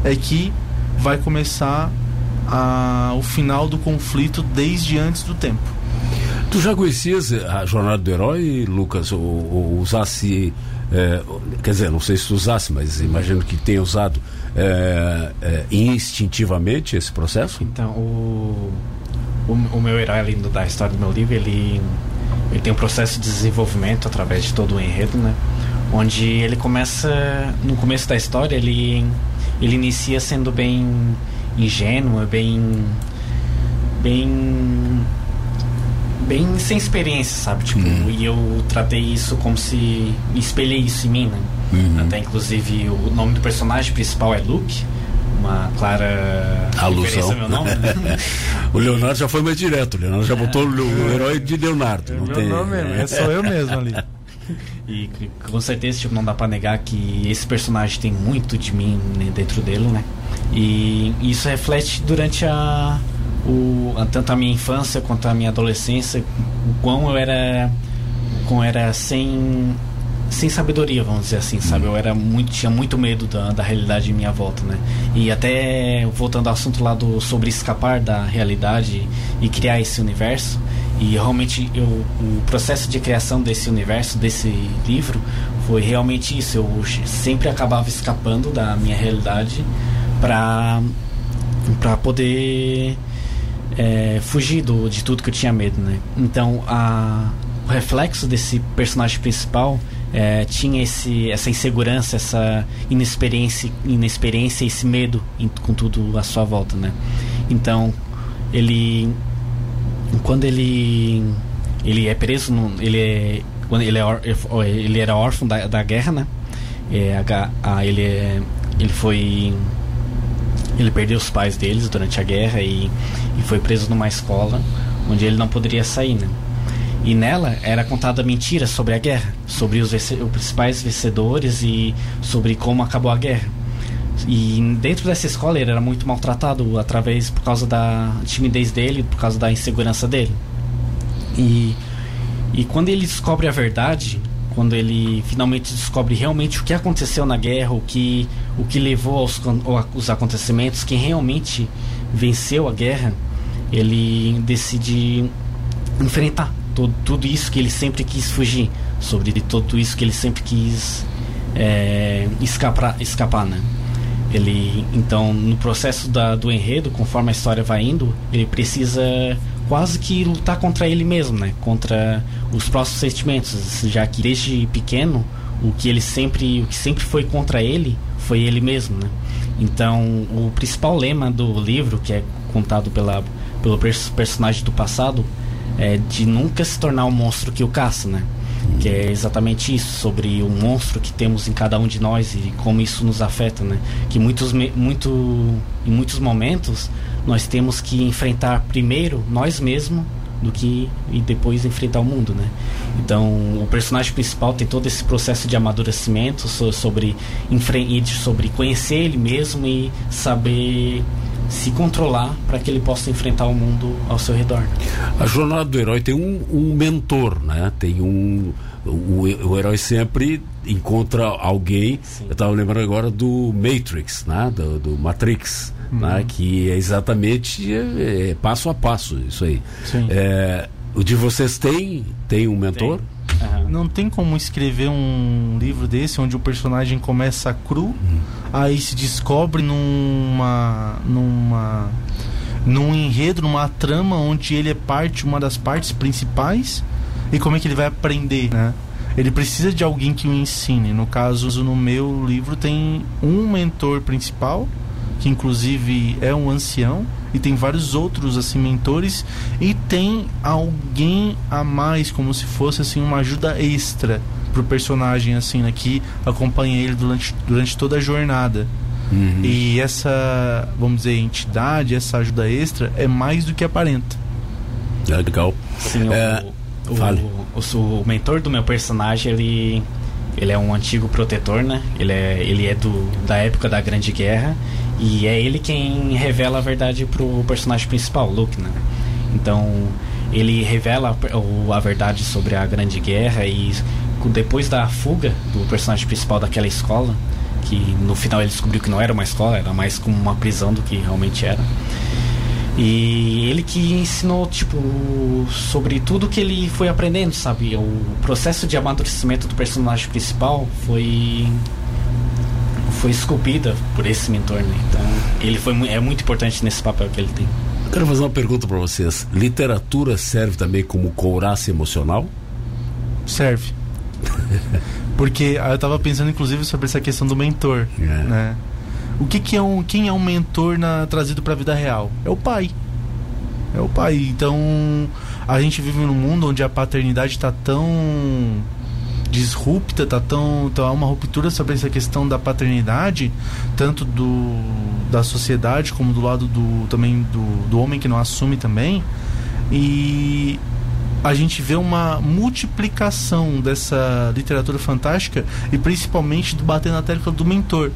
[0.05, 0.53] é que
[0.99, 1.91] vai começar
[2.47, 5.76] a, o final do conflito desde antes do tempo.
[6.57, 10.55] Tu já conhecias a jornada do herói, Lucas, ou, ou usasse,
[10.91, 11.21] é,
[11.63, 14.19] quer dizer, não sei se tu usasse, mas imagino que tenha usado
[14.57, 17.63] é, é, instintivamente esse processo?
[17.63, 18.73] Então, o,
[19.47, 21.79] o, o, meu herói, além da história do meu livro, ele,
[22.51, 25.35] ele tem um processo de desenvolvimento através de todo o enredo, né?
[25.93, 29.05] Onde ele começa, no começo da história, ele
[29.61, 31.15] ele inicia sendo bem
[31.59, 32.83] ingênuo, bem
[34.03, 35.05] bem
[36.27, 37.65] bem sem experiência, sabe?
[37.65, 38.11] Tipo, uhum.
[38.11, 41.39] e eu tratei isso como se espelhei isso em mim, né?
[41.73, 42.01] Uhum.
[42.01, 44.85] Até inclusive o nome do personagem principal é Luke,
[45.41, 47.71] uma clara alusão meu nome.
[47.71, 48.17] Né?
[48.73, 50.37] o Leonardo já foi mais direto, o Leonardo já é.
[50.37, 52.13] botou o herói de Leonardo.
[52.13, 52.49] É não tem...
[52.49, 53.95] nome, é só eu mesmo ali.
[54.89, 55.11] E
[55.51, 59.01] com certeza tipo, não dá para negar que esse personagem tem muito de mim
[59.35, 60.05] dentro dele, né?
[60.53, 62.97] E isso reflete durante a,
[63.47, 67.71] o, tanto a minha infância quanto a minha adolescência, o quão eu era,
[68.47, 69.75] quão era sem
[70.29, 71.87] sem sabedoria, vamos dizer assim, sabe?
[71.87, 74.77] Eu era muito, tinha muito medo da, da realidade em minha volta, né?
[75.15, 79.09] E até voltando ao assunto lá do sobre escapar da realidade
[79.41, 80.61] e criar esse universo,
[80.99, 84.49] E realmente eu, o processo de criação desse universo, desse
[84.87, 85.21] livro,
[85.67, 86.57] foi realmente isso.
[86.59, 89.65] Eu sempre acabava escapando da minha realidade
[90.21, 90.83] para
[91.81, 92.97] para poder
[93.77, 95.99] é, fugir do, de tudo que eu tinha medo, né?
[96.17, 97.31] Então, a,
[97.67, 99.79] o reflexo desse personagem principal
[100.13, 106.45] é, tinha esse, essa insegurança, essa inexperiência, inexperiência esse medo em, com tudo à sua
[106.45, 106.93] volta, né?
[107.51, 107.93] Então,
[108.53, 109.13] ele
[110.23, 111.23] quando ele
[111.85, 114.03] ele é preso, no, ele é quando ele é
[114.67, 116.27] ele era órfão da, da guerra, né?
[116.93, 118.41] É, a, a, ele é,
[118.79, 119.53] ele foi
[120.79, 122.91] ele perdeu os pais deles durante a guerra e,
[123.39, 124.61] e foi preso numa escola
[125.11, 126.29] onde ele não poderia sair, né?
[127.05, 132.57] E nela era contada mentira sobre a guerra, sobre os, os principais vencedores e sobre
[132.57, 133.49] como acabou a guerra.
[134.27, 139.19] E dentro dessa escola ele era muito maltratado através por causa da timidez dele, por
[139.19, 140.33] causa da insegurança dele.
[141.39, 141.77] E
[142.57, 144.19] e quando ele descobre a verdade,
[144.57, 148.27] quando ele finalmente descobre realmente o que aconteceu na guerra, o que,
[148.59, 149.39] o que levou aos,
[149.95, 151.69] aos acontecimentos, quem realmente
[152.13, 153.13] venceu a guerra,
[153.71, 155.31] ele decide
[156.01, 160.43] enfrentar todo, tudo isso que ele sempre quis fugir, sobre tudo isso que ele sempre
[160.43, 161.05] quis
[161.55, 163.61] é, escapar, escapar, né?
[164.33, 169.03] Ele, então, no processo da, do enredo, conforme a história vai indo, ele precisa
[169.69, 171.53] quase que lutar contra ele mesmo, né?
[171.61, 175.25] Contra os próximos sentimentos, já que desde pequeno
[175.63, 179.09] o que ele sempre, o que sempre foi contra ele foi ele mesmo, né?
[179.59, 183.25] Então, o principal lema do livro, que é contado pela,
[183.63, 185.25] pelo personagem do passado,
[185.79, 188.23] é de nunca se tornar o monstro que o caça, né?
[188.81, 192.53] Que é exatamente isso, sobre o monstro que temos em cada um de nós e
[192.59, 193.79] como isso nos afeta, né?
[194.11, 195.55] Que muitos, muito,
[195.87, 196.91] em muitos momentos
[197.27, 200.05] nós temos que enfrentar primeiro nós mesmos
[200.43, 202.49] do que e depois enfrentar o mundo, né?
[202.99, 203.25] Então,
[203.63, 207.17] o personagem principal tem todo esse processo de amadurecimento sobre
[208.05, 211.03] sobre conhecer ele mesmo e saber
[211.49, 214.65] se controlar para que ele possa enfrentar o mundo ao seu redor.
[215.19, 217.73] A jornada do herói tem um, um mentor, né?
[217.79, 218.53] Tem um
[218.85, 221.99] o, o herói sempre encontra alguém.
[222.03, 222.27] Sim.
[222.27, 224.53] Eu estava lembrando agora do Matrix, né?
[224.55, 225.99] Do, do Matrix uhum.
[225.99, 226.25] né?
[226.27, 229.63] que é exatamente é, é, passo a passo isso aí.
[230.09, 232.99] É, o de vocês tem, tem um mentor?
[232.99, 233.17] Tem.
[233.49, 233.69] Uhum.
[233.69, 238.21] Não tem como escrever um livro desse onde o personagem começa cru, uhum.
[238.53, 241.91] aí se descobre numa numa
[242.65, 246.83] num enredo, numa trama onde ele é parte, uma das partes principais,
[247.31, 248.75] e como é que ele vai aprender, né?
[249.17, 250.93] Ele precisa de alguém que o ensine.
[250.93, 254.69] No caso, no meu livro tem um mentor principal
[255.21, 259.25] que inclusive é um ancião e tem vários outros assim mentores
[259.61, 264.21] e tem alguém a mais como se fosse assim uma ajuda extra
[264.53, 268.67] pro personagem assim né, que acompanha ele durante, durante toda a jornada.
[269.13, 269.41] Uhum.
[269.45, 274.17] e essa vamos dizer entidade essa ajuda extra é mais do que aparenta.
[275.09, 275.55] É legal.
[275.79, 276.45] Sim é,
[276.89, 279.83] o, o, o, o mentor do meu personagem ele
[280.37, 281.83] ele é um antigo protetor, né?
[281.99, 284.55] Ele é, ele é do, da época da Grande Guerra
[284.99, 288.71] e é ele quem revela a verdade pro personagem principal, Luke, né?
[289.35, 289.89] Então,
[290.33, 291.17] ele revela
[291.71, 293.73] a, a verdade sobre a Grande Guerra e
[294.27, 297.15] depois da fuga do personagem principal daquela escola,
[297.63, 300.73] que no final ele descobriu que não era uma escola, era mais como uma prisão
[300.73, 301.61] do que realmente era.
[302.79, 304.77] E ele que ensinou, tipo,
[305.51, 307.75] sobre tudo que ele foi aprendendo, sabe?
[307.75, 311.49] O processo de amadurecimento do personagem principal foi
[312.97, 314.77] foi esculpida por esse mentor, né?
[314.89, 315.01] Então,
[315.41, 317.49] ele foi, é muito importante nesse papel que ele tem.
[317.87, 319.27] Eu quero fazer uma pergunta para vocês.
[319.33, 322.27] Literatura serve também como couraça emocional?
[323.27, 323.73] Serve.
[325.17, 328.03] Porque ah, eu estava pensando, inclusive, sobre essa questão do mentor, é.
[328.03, 328.57] né?
[329.19, 332.11] O que, que é um, quem é um mentor na, trazido para a vida real?
[332.25, 332.71] É o pai.
[333.75, 334.17] É o pai.
[334.17, 335.09] Então,
[335.49, 337.87] a gente vive num mundo onde a paternidade está tão
[339.31, 343.33] disrupta, tá tão, tá uma ruptura sobre essa questão da paternidade,
[343.77, 348.57] tanto do da sociedade como do lado do também do, do homem que não assume
[348.57, 349.03] também.
[349.71, 350.59] E
[351.23, 357.45] a gente vê uma multiplicação dessa literatura fantástica e principalmente do bater na tecla do
[357.45, 357.91] mentor.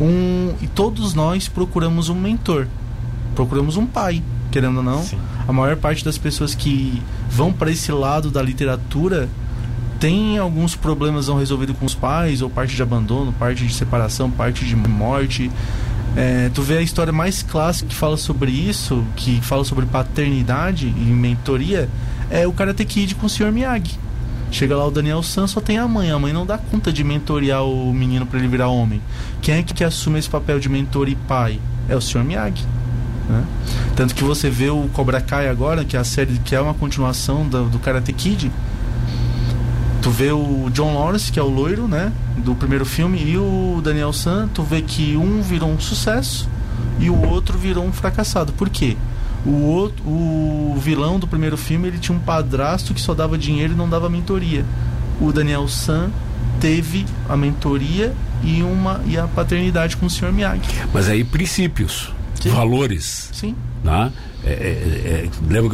[0.00, 2.66] Um, e todos nós procuramos um mentor,
[3.34, 5.02] procuramos um pai, querendo ou não.
[5.02, 5.18] Sim.
[5.48, 9.28] A maior parte das pessoas que vão para esse lado da literatura
[9.98, 14.30] tem alguns problemas não resolvidos com os pais, ou parte de abandono, parte de separação,
[14.30, 15.50] parte de morte.
[16.16, 20.86] É, tu vê a história mais clássica que fala sobre isso, que fala sobre paternidade
[20.86, 21.88] e mentoria,
[22.30, 23.52] é o Karate Kid com o Sr.
[23.52, 23.98] Miyagi.
[24.50, 26.10] Chega lá o Daniel San, só tem a mãe.
[26.10, 29.02] A mãe não dá conta de mentorear o menino para ele virar homem.
[29.42, 31.60] Quem é que, que assume esse papel de mentor e pai?
[31.88, 32.24] É o Sr.
[32.24, 32.64] Miyagi.
[33.28, 33.44] Né?
[33.96, 36.74] Tanto que você vê o Cobra Kai agora, que é a série que é uma
[36.74, 38.50] continuação do, do Karate Kid.
[40.06, 42.12] Tu vê o John Lawrence, que é o loiro, né?
[42.36, 46.48] Do primeiro filme, e o Daniel San, tu vê que um virou um sucesso
[47.00, 48.52] e o outro virou um fracassado.
[48.52, 48.96] Por quê?
[49.44, 53.72] O, outro, o vilão do primeiro filme ele tinha um padrasto que só dava dinheiro
[53.72, 54.64] e não dava mentoria.
[55.20, 56.12] O Daniel San
[56.60, 60.32] teve a mentoria e uma e a paternidade com o Sr.
[60.32, 60.70] Miyagi.
[60.94, 62.50] Mas aí princípios, Sim.
[62.50, 63.28] valores.
[63.32, 63.56] Sim.
[63.86, 64.12] Né?
[64.44, 65.30] É, é, é,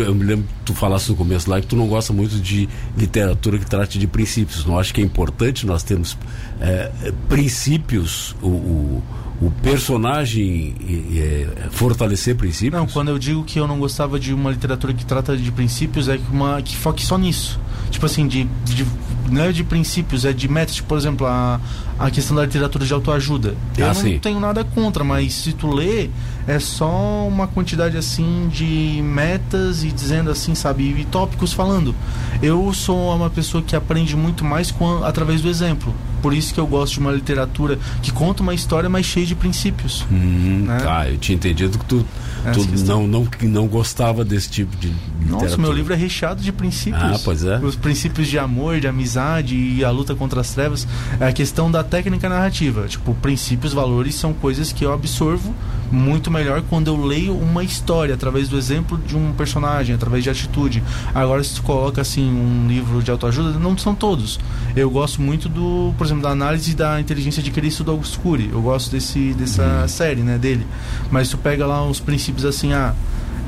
[0.06, 2.68] eu me lembro que tu falasse no começo lá que tu não gosta muito de
[2.96, 4.64] literatura que trate de princípios.
[4.64, 6.16] Não acho que é importante nós termos
[6.60, 6.90] é,
[7.28, 9.02] princípios, o, o
[9.42, 10.76] o personagem
[11.16, 12.80] é, fortalecer princípios?
[12.80, 16.08] Não, quando eu digo que eu não gostava de uma literatura que trata de princípios,
[16.08, 17.58] é que, uma, que foque só nisso.
[17.92, 18.84] Tipo assim, de, de
[19.30, 20.74] não é de princípios, é de metas.
[20.74, 21.60] Tipo, por exemplo, a,
[21.98, 23.54] a questão da literatura de autoajuda.
[23.76, 24.18] Eu ah, não sim.
[24.18, 26.10] tenho nada contra, mas se tu lê,
[26.46, 31.94] é só uma quantidade assim de metas e dizendo assim, sabe, e tópicos falando.
[32.42, 35.94] Eu sou uma pessoa que aprende muito mais com, através do exemplo.
[36.20, 39.34] Por isso que eu gosto de uma literatura que conta uma história mais cheia de
[39.34, 40.06] princípios.
[40.10, 40.78] Hum, né?
[40.78, 42.06] Tá, eu tinha entendido que tu,
[42.52, 45.44] tu não, não, não gostava desse tipo de literatura.
[45.44, 47.02] Nossa, meu livro é recheado de princípios.
[47.02, 47.58] Ah, pois é.
[47.58, 50.86] Os princípios de amor, de amizade e a luta contra as trevas.
[51.20, 52.86] É a questão da técnica narrativa.
[52.88, 55.54] Tipo, princípios, valores são coisas que eu absorvo
[55.92, 60.30] muito melhor quando eu leio uma história através do exemplo de um personagem, através de
[60.30, 60.82] atitude.
[61.14, 64.40] Agora, se tu coloca assim um livro de autoajuda, não são todos.
[64.74, 68.48] Eu gosto muito do, por exemplo, da análise da inteligência de Cristo do Augusto Cury.
[68.50, 69.88] Eu gosto desse dessa uhum.
[69.88, 70.66] série, né, dele.
[71.10, 72.94] Mas tu pega lá os princípios assim, ah,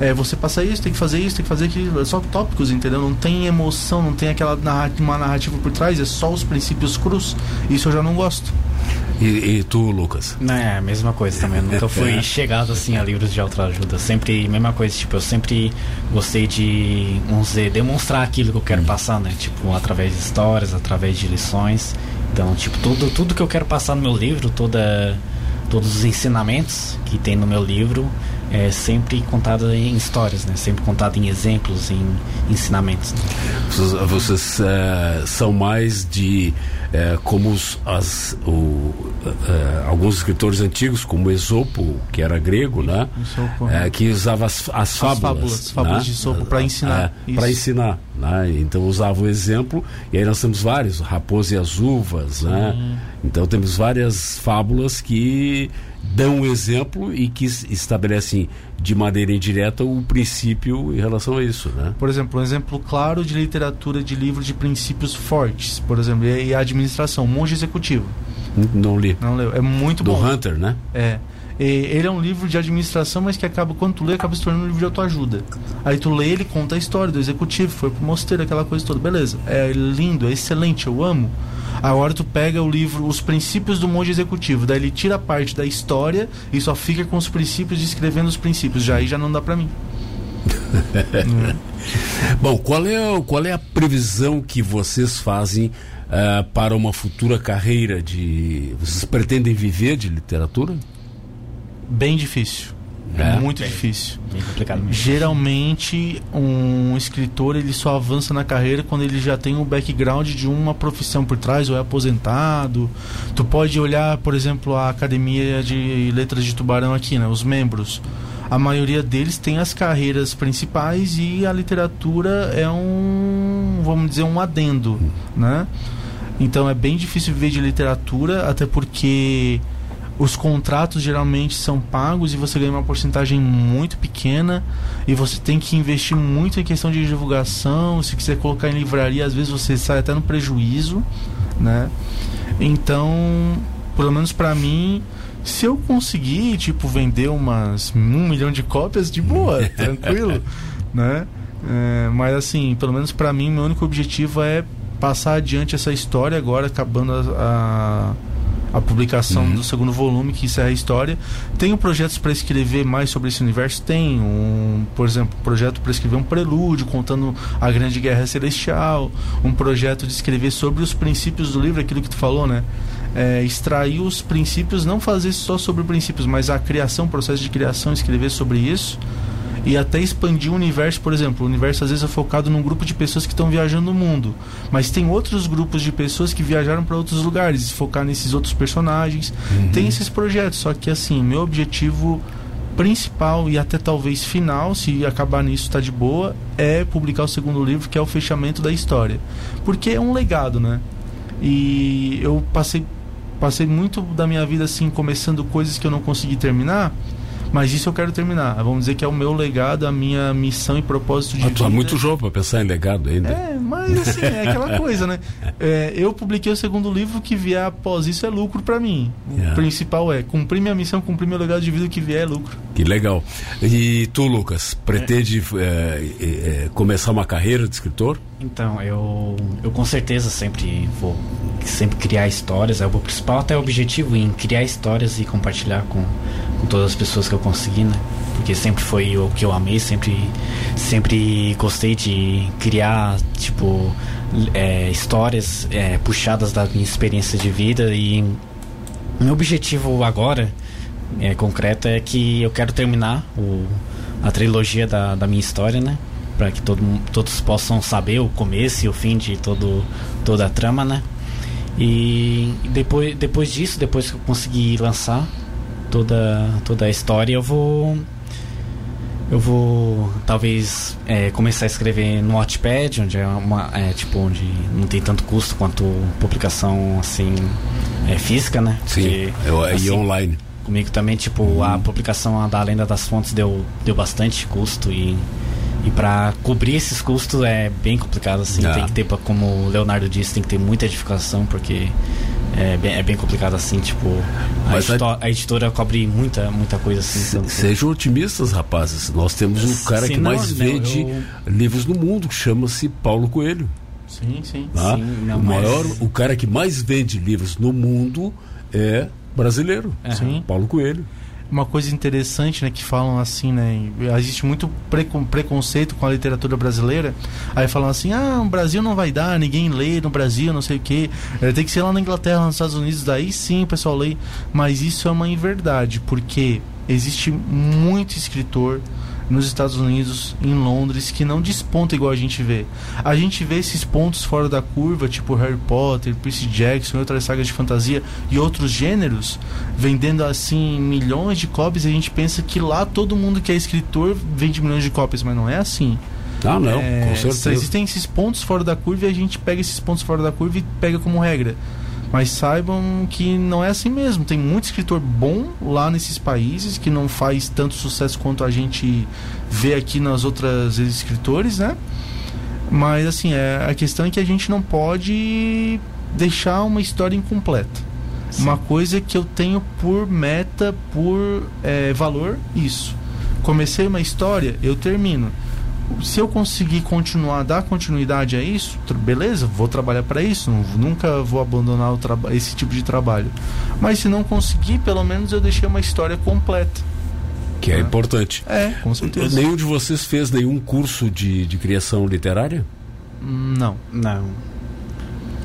[0.01, 2.01] é, você passa isso, tem que fazer isso, tem que fazer aquilo.
[2.01, 3.01] É só tópicos, entendeu?
[3.01, 6.97] Não tem emoção, não tem aquela narrativa, uma narrativa por trás, é só os princípios
[6.97, 7.37] crus.
[7.71, 8.53] Isso eu já não gosto.
[9.21, 10.37] E, e, tu, Lucas?
[10.49, 11.59] É, a mesma coisa também.
[11.59, 13.99] Eu nunca fui chegado assim a livros de autoajuda.
[13.99, 15.73] Sempre, mesma coisa, tipo, eu sempre
[16.13, 18.87] gostei de, vamos dizer, demonstrar aquilo que eu quero hum.
[18.87, 19.33] passar, né?
[19.39, 21.95] Tipo, através de histórias, através de lições.
[22.33, 25.17] Então, tipo, tudo, tudo que eu quero passar no meu livro, toda,
[25.71, 28.11] todos os ensinamentos que tem no meu livro,
[28.55, 30.55] é sempre contado em histórias, né?
[30.55, 32.07] Sempre contado em exemplos, em
[32.49, 33.13] ensinamentos.
[33.13, 33.21] Né?
[33.69, 36.55] Vocês, vocês é, são mais de
[36.93, 38.95] é, como os, as, o,
[39.49, 43.09] é, alguns escritores antigos, como Esopo, que era grego, né?
[43.21, 46.05] Esopo, é, que usava as, as fábulas, as fábulas, fábulas né?
[46.05, 47.13] de Esopo para ensinar.
[47.27, 48.53] É, para ensinar, né?
[48.61, 52.99] Então usava o exemplo e aí nós temos vários, Raposa e as Uvas, né?
[53.25, 55.69] Então temos várias fábulas que
[56.15, 58.49] dão um exemplo e que estabelecem
[58.81, 61.95] de maneira indireta o princípio em relação a isso, né?
[61.99, 66.55] Por exemplo, um exemplo claro de literatura de livro de princípios fortes, por exemplo, é
[66.55, 68.05] a administração, Monge Executivo.
[68.73, 69.17] Não li.
[69.21, 69.55] Não leu.
[69.55, 70.21] É muito Do bom.
[70.21, 70.77] Do Hunter, né?
[70.93, 71.19] É.
[71.59, 74.43] E ele é um livro de administração, mas que acaba, quando tu lê, acaba se
[74.43, 75.43] tornando um livro de autoajuda.
[75.85, 78.99] Aí tu lê, ele conta a história do executivo, foi pro mosteiro, aquela coisa toda.
[78.99, 79.39] Beleza.
[79.47, 81.31] É lindo, é excelente, eu amo.
[81.83, 85.67] Agora tu pega o livro Os Princípios do Monge Executivo, daí ele tira parte da
[85.67, 88.83] história e só fica com os princípios descrevendo os princípios.
[88.83, 89.69] Já aí já não dá para mim.
[92.41, 95.67] Bom, qual é, qual é a previsão que vocês fazem
[96.07, 98.75] uh, para uma futura carreira de.
[98.81, 100.75] Vocês pretendem viver de literatura?
[101.89, 102.75] Bem difícil.
[103.17, 104.19] É, muito bem, difícil.
[104.33, 104.93] Bem complicado mesmo.
[104.93, 110.49] Geralmente, um escritor ele só avança na carreira quando ele já tem o background de
[110.49, 112.91] uma profissão por trás ou é aposentado.
[113.37, 117.29] Tu pode olhar, por exemplo, a Academia de Letras de Tubarão aqui, né?
[117.29, 118.03] Os membros.
[118.51, 124.41] A maioria deles tem as carreiras principais e a literatura é um, vamos dizer, um
[124.41, 125.01] adendo,
[125.37, 125.67] né?
[126.39, 129.61] Então é bem difícil viver de literatura, até porque
[130.19, 134.63] os contratos geralmente são pagos e você ganha uma porcentagem muito pequena
[135.09, 138.03] e você tem que investir muito em questão de divulgação.
[138.03, 141.03] Se quiser colocar em livraria, às vezes você sai até no prejuízo,
[141.59, 141.91] né?
[142.61, 143.11] Então,
[143.97, 145.03] pelo menos para mim,
[145.43, 150.41] se eu conseguir, tipo, vender umas um milhão de cópias, de boa, tranquilo,
[150.93, 151.27] né?
[151.69, 154.65] É, mas assim, pelo menos para mim, meu único objetivo é
[155.01, 158.15] passar adiante essa história agora, acabando a, a
[158.75, 159.55] a publicação uhum.
[159.55, 161.17] do segundo volume, que encerra a história.
[161.57, 163.81] Tenho projetos para escrever mais sobre esse universo?
[163.83, 169.13] Tem, um, por exemplo, um projeto para escrever um prelúdio contando a Grande Guerra Celestial,
[169.45, 172.65] um projeto de escrever sobre os princípios do livro, aquilo que tu falou, né?
[173.15, 177.49] É, extrair os princípios, não fazer só sobre princípios, mas a criação, o processo de
[177.49, 178.99] criação, escrever sobre isso
[179.65, 182.85] e até expandir o universo, por exemplo, o universo às vezes é focado num grupo
[182.85, 184.35] de pessoas que estão viajando no mundo,
[184.71, 189.33] mas tem outros grupos de pessoas que viajaram para outros lugares, focar nesses outros personagens.
[189.51, 189.69] Uhum.
[189.69, 192.21] Tem esses projetos, só que assim, meu objetivo
[192.77, 197.65] principal e até talvez final, se acabar nisso tá de boa, é publicar o segundo
[197.65, 199.19] livro, que é o fechamento da história.
[199.65, 200.81] Porque é um legado, né?
[201.41, 202.85] E eu passei
[203.41, 206.95] passei muito da minha vida assim começando coisas que eu não consegui terminar
[207.55, 208.55] mas isso eu quero terminar.
[208.57, 211.59] Vamos dizer que é o meu legado, a minha missão e propósito de ah, vida.
[211.59, 213.29] Tu é muito jovem para pensar em legado ainda.
[213.29, 215.21] É, mas assim, é aquela coisa, né?
[215.61, 219.13] É, eu publiquei o segundo livro, que vier após isso é lucro para mim.
[219.31, 219.55] O yeah.
[219.55, 222.59] principal é cumprir minha missão, cumprir meu legado de vida, o que vier é lucro.
[222.75, 223.23] Que legal.
[223.63, 226.11] E tu, Lucas, pretende é.
[226.21, 228.19] é, é começar uma carreira de escritor?
[228.45, 231.17] Então, eu, eu com certeza sempre vou
[231.65, 232.83] sempre criar histórias.
[232.83, 236.05] É o principal até objetivo em criar histórias e compartilhar com,
[236.61, 237.99] com todas as pessoas que eu consegui, né?
[238.37, 240.29] Porque sempre foi o que eu amei, sempre,
[240.77, 243.91] sempre gostei de criar, tipo,
[244.53, 248.23] é, histórias é, puxadas da minha experiência de vida e
[249.19, 250.53] meu objetivo agora,
[251.19, 253.65] é, concreto, é que eu quero terminar o,
[254.23, 255.97] a trilogia da, da minha história, né?
[256.37, 256.83] Para que todo,
[257.13, 259.85] todos possam saber o começo e o fim de todo,
[260.25, 261.03] toda a trama, né?
[261.79, 265.27] E depois, depois disso, depois que eu conseguir lançar
[265.91, 267.99] toda, toda a história, eu vou
[269.31, 274.45] eu vou talvez é, começar a escrever no Wattpad, onde é uma é, tipo onde
[274.73, 275.85] não tem tanto custo quanto
[276.21, 277.35] publicação assim
[278.09, 278.79] é, física, né?
[278.87, 279.03] Sim.
[279.03, 280.39] Porque, eu, assim, e online.
[280.65, 281.63] Comigo também, tipo, uhum.
[281.63, 285.17] a publicação da Lenda das Fontes deu, deu bastante custo e
[285.85, 288.65] e para cobrir esses custos é bem complicado, assim.
[288.65, 288.73] Ah.
[288.73, 291.89] Tem que ter, como o Leonardo disse, tem que ter muita edificação, porque
[292.57, 293.79] é bem, é bem complicado, assim.
[293.81, 294.09] Tipo,
[294.67, 297.19] a, editor, a, editora cobre muita, muita coisa, assim.
[297.19, 299.11] Se, então, sejam otimistas, rapazes.
[299.11, 301.23] Nós temos um cara que não, mais não, vende eu...
[301.47, 303.69] livros no mundo, que chama-se Paulo Coelho.
[304.09, 304.71] Sim, sim.
[304.73, 304.97] Tá?
[304.97, 306.01] sim não, o, maior, mas...
[306.01, 308.33] o cara que mais vende livros no mundo
[308.73, 309.95] é brasileiro.
[310.23, 310.41] Uhum.
[310.43, 311.05] Paulo Coelho
[311.51, 313.89] uma coisa interessante, né, que falam assim, né,
[314.19, 314.69] existe muito
[315.31, 317.15] preconceito com a literatura brasileira.
[317.55, 320.79] Aí falam assim: "Ah, o Brasil não vai dar, ninguém lê no Brasil, não sei
[320.79, 321.11] o quê.
[321.41, 324.17] É, tem que ser lá na Inglaterra, nos Estados Unidos, daí sim o pessoal lê".
[324.53, 328.81] Mas isso é uma inverdade, porque existe muito escritor
[329.29, 332.67] nos Estados Unidos, em Londres, que não desponta igual a gente vê.
[333.03, 337.47] A gente vê esses pontos fora da curva, tipo Harry Potter, Percy Jackson, outras sagas
[337.47, 339.39] de fantasia e outros gêneros,
[339.77, 341.85] vendendo assim milhões de cópias.
[341.85, 345.23] E a gente pensa que lá todo mundo que é escritor vende milhões de cópias,
[345.23, 345.99] mas não é assim.
[346.45, 347.53] Ah, não, é, com certeza.
[347.53, 350.59] Existem esses pontos fora da curva e a gente pega esses pontos fora da curva
[350.59, 351.57] e pega como regra.
[352.15, 354.25] Mas saibam que não é assim mesmo.
[354.25, 359.05] Tem muito escritor bom lá nesses países que não faz tanto sucesso quanto a gente
[359.51, 361.77] vê aqui nas outras escritores, né?
[362.71, 365.81] Mas assim, é, a questão é que a gente não pode
[366.17, 367.81] deixar uma história incompleta.
[368.31, 368.45] Sim.
[368.45, 372.95] Uma coisa que eu tenho por meta, por é, valor, isso.
[373.43, 375.33] Comecei uma história, eu termino
[376.03, 381.41] se eu conseguir continuar, dar continuidade a isso, beleza, vou trabalhar para isso, nunca vou
[381.41, 381.97] abandonar
[382.33, 383.31] esse tipo de trabalho.
[383.81, 386.81] Mas se não conseguir, pelo menos eu deixei uma história completa.
[387.61, 388.45] Que é, é importante.
[388.47, 389.35] É, com certeza.
[389.35, 392.65] Nenhum de vocês fez nenhum curso de, de criação literária?
[393.23, 393.77] Não.
[393.93, 394.25] Não.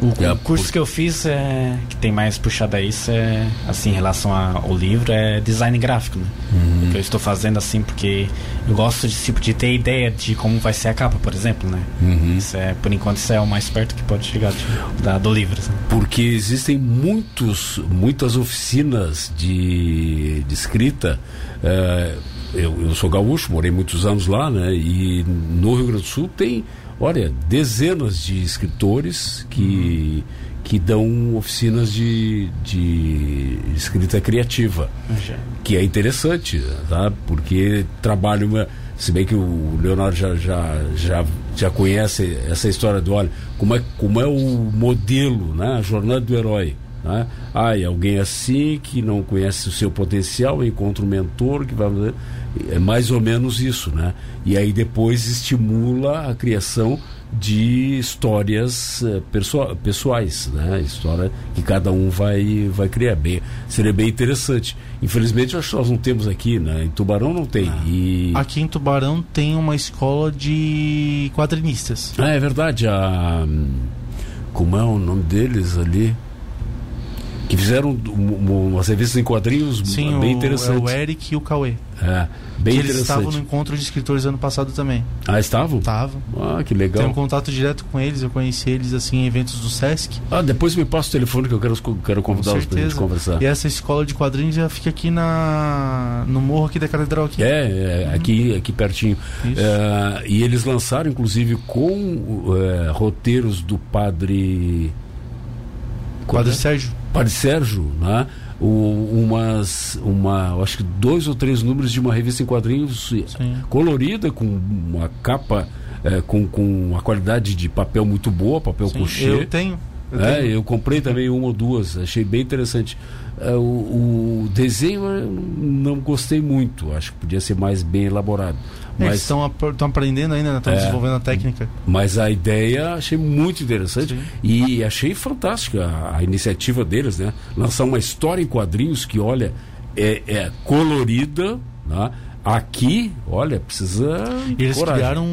[0.02, 0.72] O, é, curso por...
[0.72, 4.76] que eu fiz, é, que tem mais puxado a isso, é, assim, em relação ao
[4.76, 6.26] livro, é design gráfico, né?
[6.54, 6.88] Uhum.
[6.88, 8.28] O que eu estou fazendo, assim, porque
[8.68, 11.70] eu gosto de, tipo, de ter ideia de como vai ser a capa, por exemplo,
[11.70, 11.82] né?
[12.02, 12.38] Uhum.
[12.38, 14.66] Isso é, por enquanto, isso é o mais perto que pode chegar de,
[15.04, 15.60] da, do livro.
[15.60, 15.72] Assim.
[15.90, 21.20] Porque existem muitos, muitas oficinas de, de escrita.
[21.62, 22.16] É,
[22.54, 24.74] eu, eu sou gaúcho, morei muitos anos lá, né?
[24.74, 26.64] E no Rio Grande do Sul tem
[27.00, 30.24] olha, dezenas de escritores que,
[30.64, 34.90] que dão oficinas de, de escrita criativa,
[35.64, 37.12] que é interessante, tá?
[37.26, 41.26] porque trabalham, se bem que o Leonardo já, já, já,
[41.56, 45.78] já conhece essa história do, olha, como é, como é o modelo, né?
[45.78, 46.76] a jornada do herói.
[47.04, 47.28] Né?
[47.54, 51.90] Ah, e alguém assim que não conhece o seu potencial, encontra um mentor que vai
[52.70, 54.14] é mais ou menos isso, né?
[54.46, 57.00] E aí depois estimula a criação
[57.32, 59.22] de histórias uh,
[59.84, 60.82] pessoais, né?
[60.82, 63.42] História que cada um vai vai criar bem.
[63.68, 64.76] Seria bem interessante.
[65.02, 66.86] Infelizmente, acho que nós não temos aqui, né?
[66.86, 67.70] Em Tubarão não tem.
[67.70, 67.84] Ah.
[67.86, 68.32] E...
[68.36, 72.14] Aqui em Tubarão tem uma escola de quadrinistas.
[72.18, 72.88] Ah, é verdade.
[72.88, 73.46] A...
[74.52, 76.16] Como é o nome deles ali?
[77.50, 80.92] Que fizeram um, um, umas revistas em quadrinhos Sim, bem o, interessantes.
[80.92, 81.74] É o Eric e o Cauê.
[82.00, 82.28] É,
[82.60, 85.04] bem que eles estavam no encontro de escritores ano passado também.
[85.28, 85.80] Ah, estavam?
[85.80, 86.22] Estavam.
[86.38, 87.00] Ah, que legal.
[87.00, 90.22] Tenho um contato direto com eles, eu conheci eles assim em eventos do Sesc.
[90.30, 91.76] Ah, depois me passa o telefone que eu quero,
[92.06, 93.42] quero convidá-los pra gente conversar.
[93.42, 97.42] E essa escola de quadrinhos já fica aqui na no morro aqui da Catedral aqui.
[97.42, 99.18] É, é, aqui, aqui pertinho.
[99.44, 104.94] É, e eles lançaram, inclusive, com é, roteiros do padre.
[106.28, 106.56] Padre é?
[106.56, 106.99] Sérgio.
[107.14, 108.28] Padre Sérgio, né?
[108.60, 113.56] O, umas, uma, acho que dois ou três números de uma revista em quadrinhos Sim.
[113.70, 115.68] colorida, com uma capa
[116.04, 119.30] é, com, com uma qualidade de papel muito boa, papel Sim, couchê.
[119.30, 119.80] Eu tenho.
[120.12, 122.98] Eu É, eu comprei também uma ou duas, achei bem interessante.
[123.40, 123.60] É, o,
[124.46, 128.58] o desenho eu não gostei muito, acho que podia ser mais bem elaborado.
[129.08, 130.76] Mas, estão ap- estão aprendendo ainda, estão É.
[130.76, 131.70] desenvolvendo a técnica.
[131.88, 134.22] mas a ideia achei muito interessante Sim.
[134.44, 137.34] e achei fantástica a, a iniciativa deles, né?
[137.56, 139.54] Lançar uma história em quadrinhos que, olha,
[139.96, 142.12] é, é colorida, né?
[142.44, 144.24] Aqui, olha, precisa.
[144.58, 145.02] E eles coragem.
[145.02, 145.26] criaram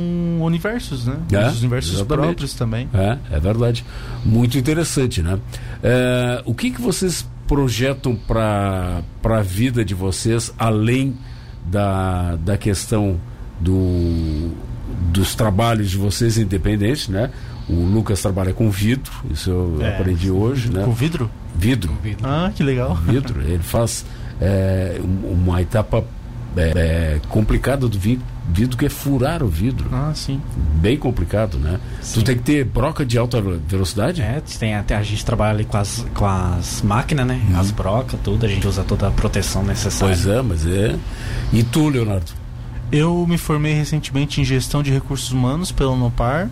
[0.42, 1.16] universos, né?
[1.32, 2.26] É, Os universos exatamente.
[2.26, 2.88] próprios também.
[2.92, 3.84] É, é verdade.
[4.24, 5.38] Muito interessante, né?
[5.82, 11.16] É, o que, que vocês projetam para a vida de vocês, além
[11.64, 13.20] da, da questão
[13.60, 14.50] do,
[15.12, 17.30] dos trabalhos de vocês independentes, né?
[17.68, 20.84] O Lucas trabalha com vidro, isso eu É, aprendi hoje, né?
[20.84, 21.30] Com vidro?
[21.54, 21.90] Vidro,
[22.22, 22.94] Ah, que legal.
[22.96, 23.40] vidro.
[23.42, 24.04] Ele faz
[24.40, 26.04] é, um- uma etapa
[26.58, 29.88] é, é, complicada do vidro, vidro, que é furar o vidro.
[29.92, 30.40] Ah, sim.
[30.76, 31.78] Bem complicado, né?
[32.00, 32.20] Sim.
[32.20, 34.22] Tu tem que ter broca de alta velocidade?
[34.22, 37.40] É, tem até a gente trabalha ali com as, com as máquinas, né?
[37.56, 40.14] As brocas, tudo, a gente usa toda a proteção necessária.
[40.14, 40.96] Pois é, mas é.
[41.52, 42.32] E tu, Leonardo?
[42.90, 46.48] Eu me formei recentemente em gestão de recursos humanos pela Unopar.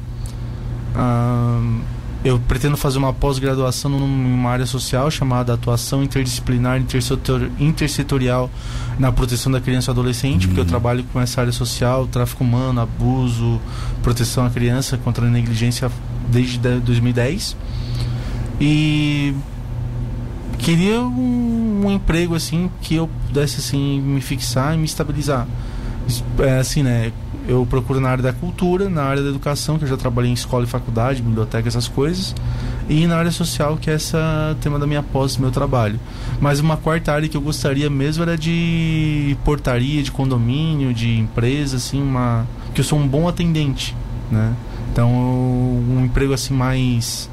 [0.94, 1.80] Ahn,
[2.24, 8.50] eu pretendo fazer uma pós-graduação numa área social chamada Atuação Interdisciplinar Intersetor- Intersetorial
[8.98, 12.80] na Proteção da Criança e Adolescente, porque eu trabalho com essa área social, tráfico humano,
[12.80, 13.60] abuso,
[14.02, 15.90] proteção à criança contra a negligência
[16.30, 17.56] desde de- 2010.
[18.60, 19.34] E
[20.58, 25.46] queria um, um emprego assim que eu pudesse assim me fixar e me estabilizar.
[26.38, 27.12] É assim, né?
[27.46, 30.34] Eu procuro na área da cultura, na área da educação, que eu já trabalhei em
[30.34, 32.34] escola e faculdade, biblioteca, essas coisas,
[32.88, 34.16] e na área social, que é esse
[34.62, 36.00] tema da minha pós, do meu trabalho.
[36.40, 41.76] Mas uma quarta área que eu gostaria mesmo era de portaria, de condomínio, de empresa,
[41.76, 43.94] assim, uma que eu sou um bom atendente,
[44.30, 44.52] né?
[44.90, 47.28] Então, um emprego assim mais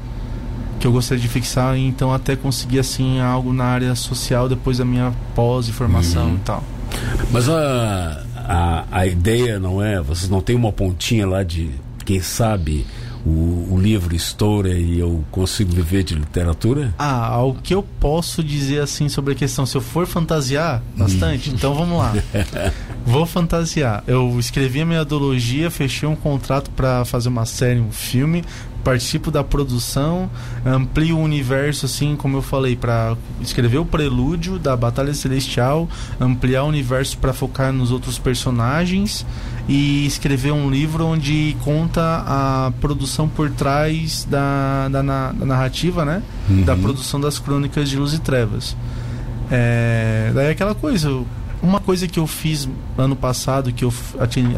[0.78, 4.84] que eu gostaria de fixar então até conseguir assim algo na área social depois da
[4.84, 6.34] minha pós e formação Uhum.
[6.34, 6.64] e tal.
[7.30, 8.22] Mas a,
[8.52, 11.70] a, a ideia não é, vocês não tem uma pontinha lá de,
[12.04, 12.86] quem sabe,
[13.24, 16.94] o, o livro estoura e eu consigo viver de literatura?
[16.98, 21.48] Ah, o que eu posso dizer assim sobre a questão, se eu for fantasiar bastante,
[21.48, 22.12] então vamos lá.
[23.06, 24.04] Vou fantasiar.
[24.06, 28.44] Eu escrevi a minha ideologia, fechei um contrato para fazer uma série, um filme,
[28.84, 30.28] participo da produção,
[30.66, 35.88] amplio o universo, assim como eu falei, para escrever o prelúdio da Batalha Celestial,
[36.20, 39.24] ampliar o universo para focar nos outros personagens
[39.68, 46.04] e escrever um livro onde conta a produção por trás da, da, na- da narrativa,
[46.04, 46.22] né?
[46.64, 48.76] Da produção das crônicas de Luz e Trevas.
[49.50, 51.22] É, daí aquela coisa,
[51.62, 53.92] uma coisa que eu fiz ano passado, que eu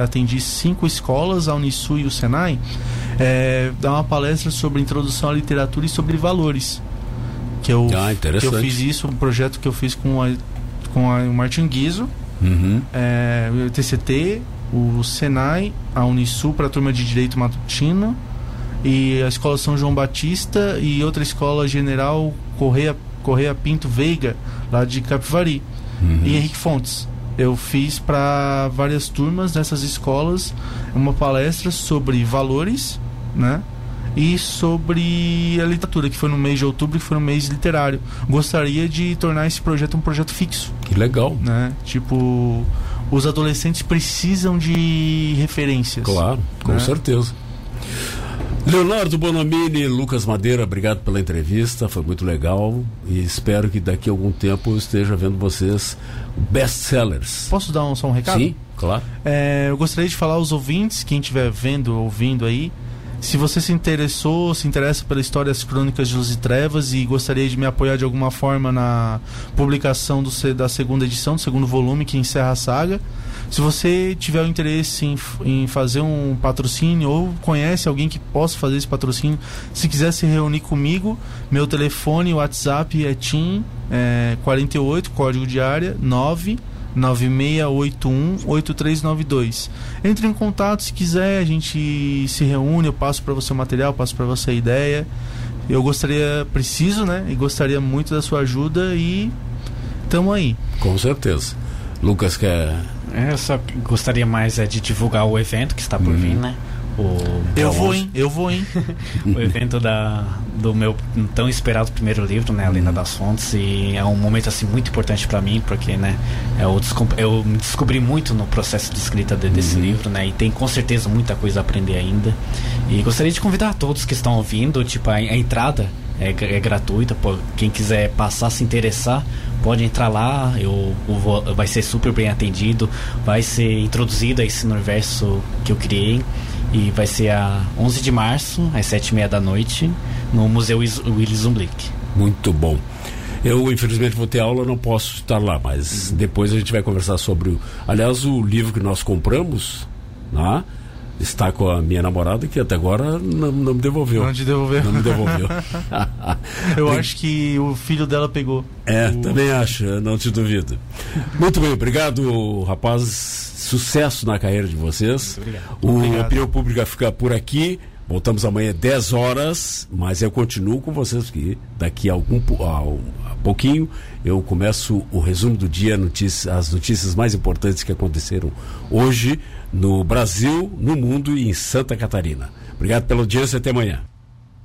[0.02, 2.58] atendi cinco escolas, a Unisul e o Senai,
[3.18, 6.82] é dar uma palestra sobre introdução à literatura e sobre valores.
[7.62, 10.30] Que eu, Ah, que eu fiz isso, um projeto que eu fiz com, a,
[10.92, 12.08] com a, o Martin Guizo,
[12.42, 12.82] Uhum.
[12.92, 14.42] é, o TCT,
[14.72, 18.14] o Senai, a Unisul para a turma de Direito Matutino
[18.84, 24.36] e a Escola São João Batista e outra escola General Correia, Correia Pinto Veiga,
[24.70, 25.62] lá de Capivari,
[26.02, 26.20] Uhum.
[26.24, 27.08] e Henrique Fontes.
[27.38, 30.52] Eu fiz para várias turmas nessas escolas
[30.94, 33.00] uma palestra sobre valores,
[33.34, 33.62] né?
[34.16, 38.00] E sobre a literatura, que foi no mês de outubro, que foi no mês literário.
[38.28, 41.36] Gostaria de tornar esse projeto um projeto fixo Que legal.
[41.40, 41.72] né?
[41.84, 42.64] Tipo,
[43.10, 46.04] os adolescentes precisam de referências.
[46.06, 46.78] Claro, com Né?
[46.78, 47.32] certeza.
[48.66, 54.12] Leonardo Bonamini, Lucas Madeira, obrigado pela entrevista, foi muito legal e espero que daqui a
[54.12, 55.98] algum tempo eu esteja vendo vocês
[56.50, 57.48] best-sellers.
[57.50, 58.38] Posso dar um, só um recado?
[58.38, 59.02] Sim, claro.
[59.22, 62.72] É, eu gostaria de falar aos ouvintes, quem estiver vendo, ouvindo aí,
[63.24, 67.06] se você se interessou, se interessa pela história das Crônicas de Luz e Trevas e
[67.06, 69.18] gostaria de me apoiar de alguma forma na
[69.56, 73.00] publicação do, da segunda edição, do segundo volume que encerra a saga,
[73.50, 78.58] Se você tiver o interesse em, em fazer um patrocínio ou conhece alguém que possa
[78.58, 79.38] fazer esse patrocínio,
[79.72, 81.18] se quiser se reunir comigo,
[81.50, 86.58] meu telefone, WhatsApp é TIM é, 48, código de área 9
[86.96, 89.70] 9681-8392.
[90.02, 93.92] Entre em contato se quiser, a gente se reúne, eu passo para você o material,
[93.92, 95.06] passo para você a ideia.
[95.68, 97.26] Eu gostaria, preciso, né?
[97.28, 99.30] E gostaria muito da sua ajuda e
[100.04, 100.56] estamos aí.
[100.80, 101.54] Com certeza.
[102.02, 102.74] Lucas quer.
[103.12, 106.16] É, eu só gostaria mais é, de divulgar o evento que está por uhum.
[106.16, 106.54] vir, né?
[106.96, 108.10] O, eu vou, hein?
[108.14, 108.64] Eu vou, hein?
[109.26, 110.24] o evento da,
[110.56, 110.96] do meu
[111.34, 112.66] tão esperado primeiro livro, né?
[112.66, 112.94] A Lenda uhum.
[112.94, 113.52] das Fontes.
[113.54, 116.16] E é um momento, assim, muito importante para mim, porque, né?
[116.58, 116.80] Eu,
[117.16, 119.82] eu me descobri muito no processo de escrita de, desse uhum.
[119.82, 120.28] livro, né?
[120.28, 122.34] E tem com certeza muita coisa a aprender ainda.
[122.88, 125.88] E gostaria de convidar a todos que estão ouvindo, tipo, a, a entrada
[126.20, 129.24] é, é gratuita, pô, quem quiser passar, se interessar,
[129.62, 132.88] pode entrar lá, eu, eu vou, vai ser super bem atendido,
[133.24, 136.22] vai ser introduzido a esse universo que eu criei.
[136.74, 139.88] E vai ser a 11 de março, às 7h30 da noite,
[140.32, 141.72] no Museu Willis Zumblick.
[142.16, 142.76] Muito bom.
[143.44, 146.16] Eu, infelizmente, vou ter aula, não posso estar lá, mas uhum.
[146.16, 147.60] depois a gente vai conversar sobre o.
[147.86, 149.86] Aliás, o livro que nós compramos,
[150.32, 150.64] né?
[151.20, 154.24] Está com a minha namorada que até agora não, não me devolveu.
[154.24, 154.84] Não te devolveu.
[154.84, 155.48] Não me devolveu.
[156.76, 158.64] Eu bem, acho que o filho dela pegou.
[158.86, 159.20] É, o...
[159.20, 160.78] também acho, não te duvido.
[161.38, 163.52] Muito bem, obrigado, rapazes.
[163.56, 165.40] Sucesso na carreira de vocês.
[165.80, 166.26] O obrigado.
[166.26, 167.80] Opinião Pública fica por aqui.
[168.06, 171.56] Voltamos amanhã 10 horas, mas eu continuo com vocês aqui.
[171.78, 173.88] Daqui a algum a, a pouquinho
[174.22, 178.52] eu começo o resumo do dia, notícia, as notícias mais importantes que aconteceram
[178.90, 179.40] hoje
[179.74, 182.50] no Brasil, no mundo e em Santa Catarina.
[182.76, 184.04] Obrigado pela audiência, até amanhã.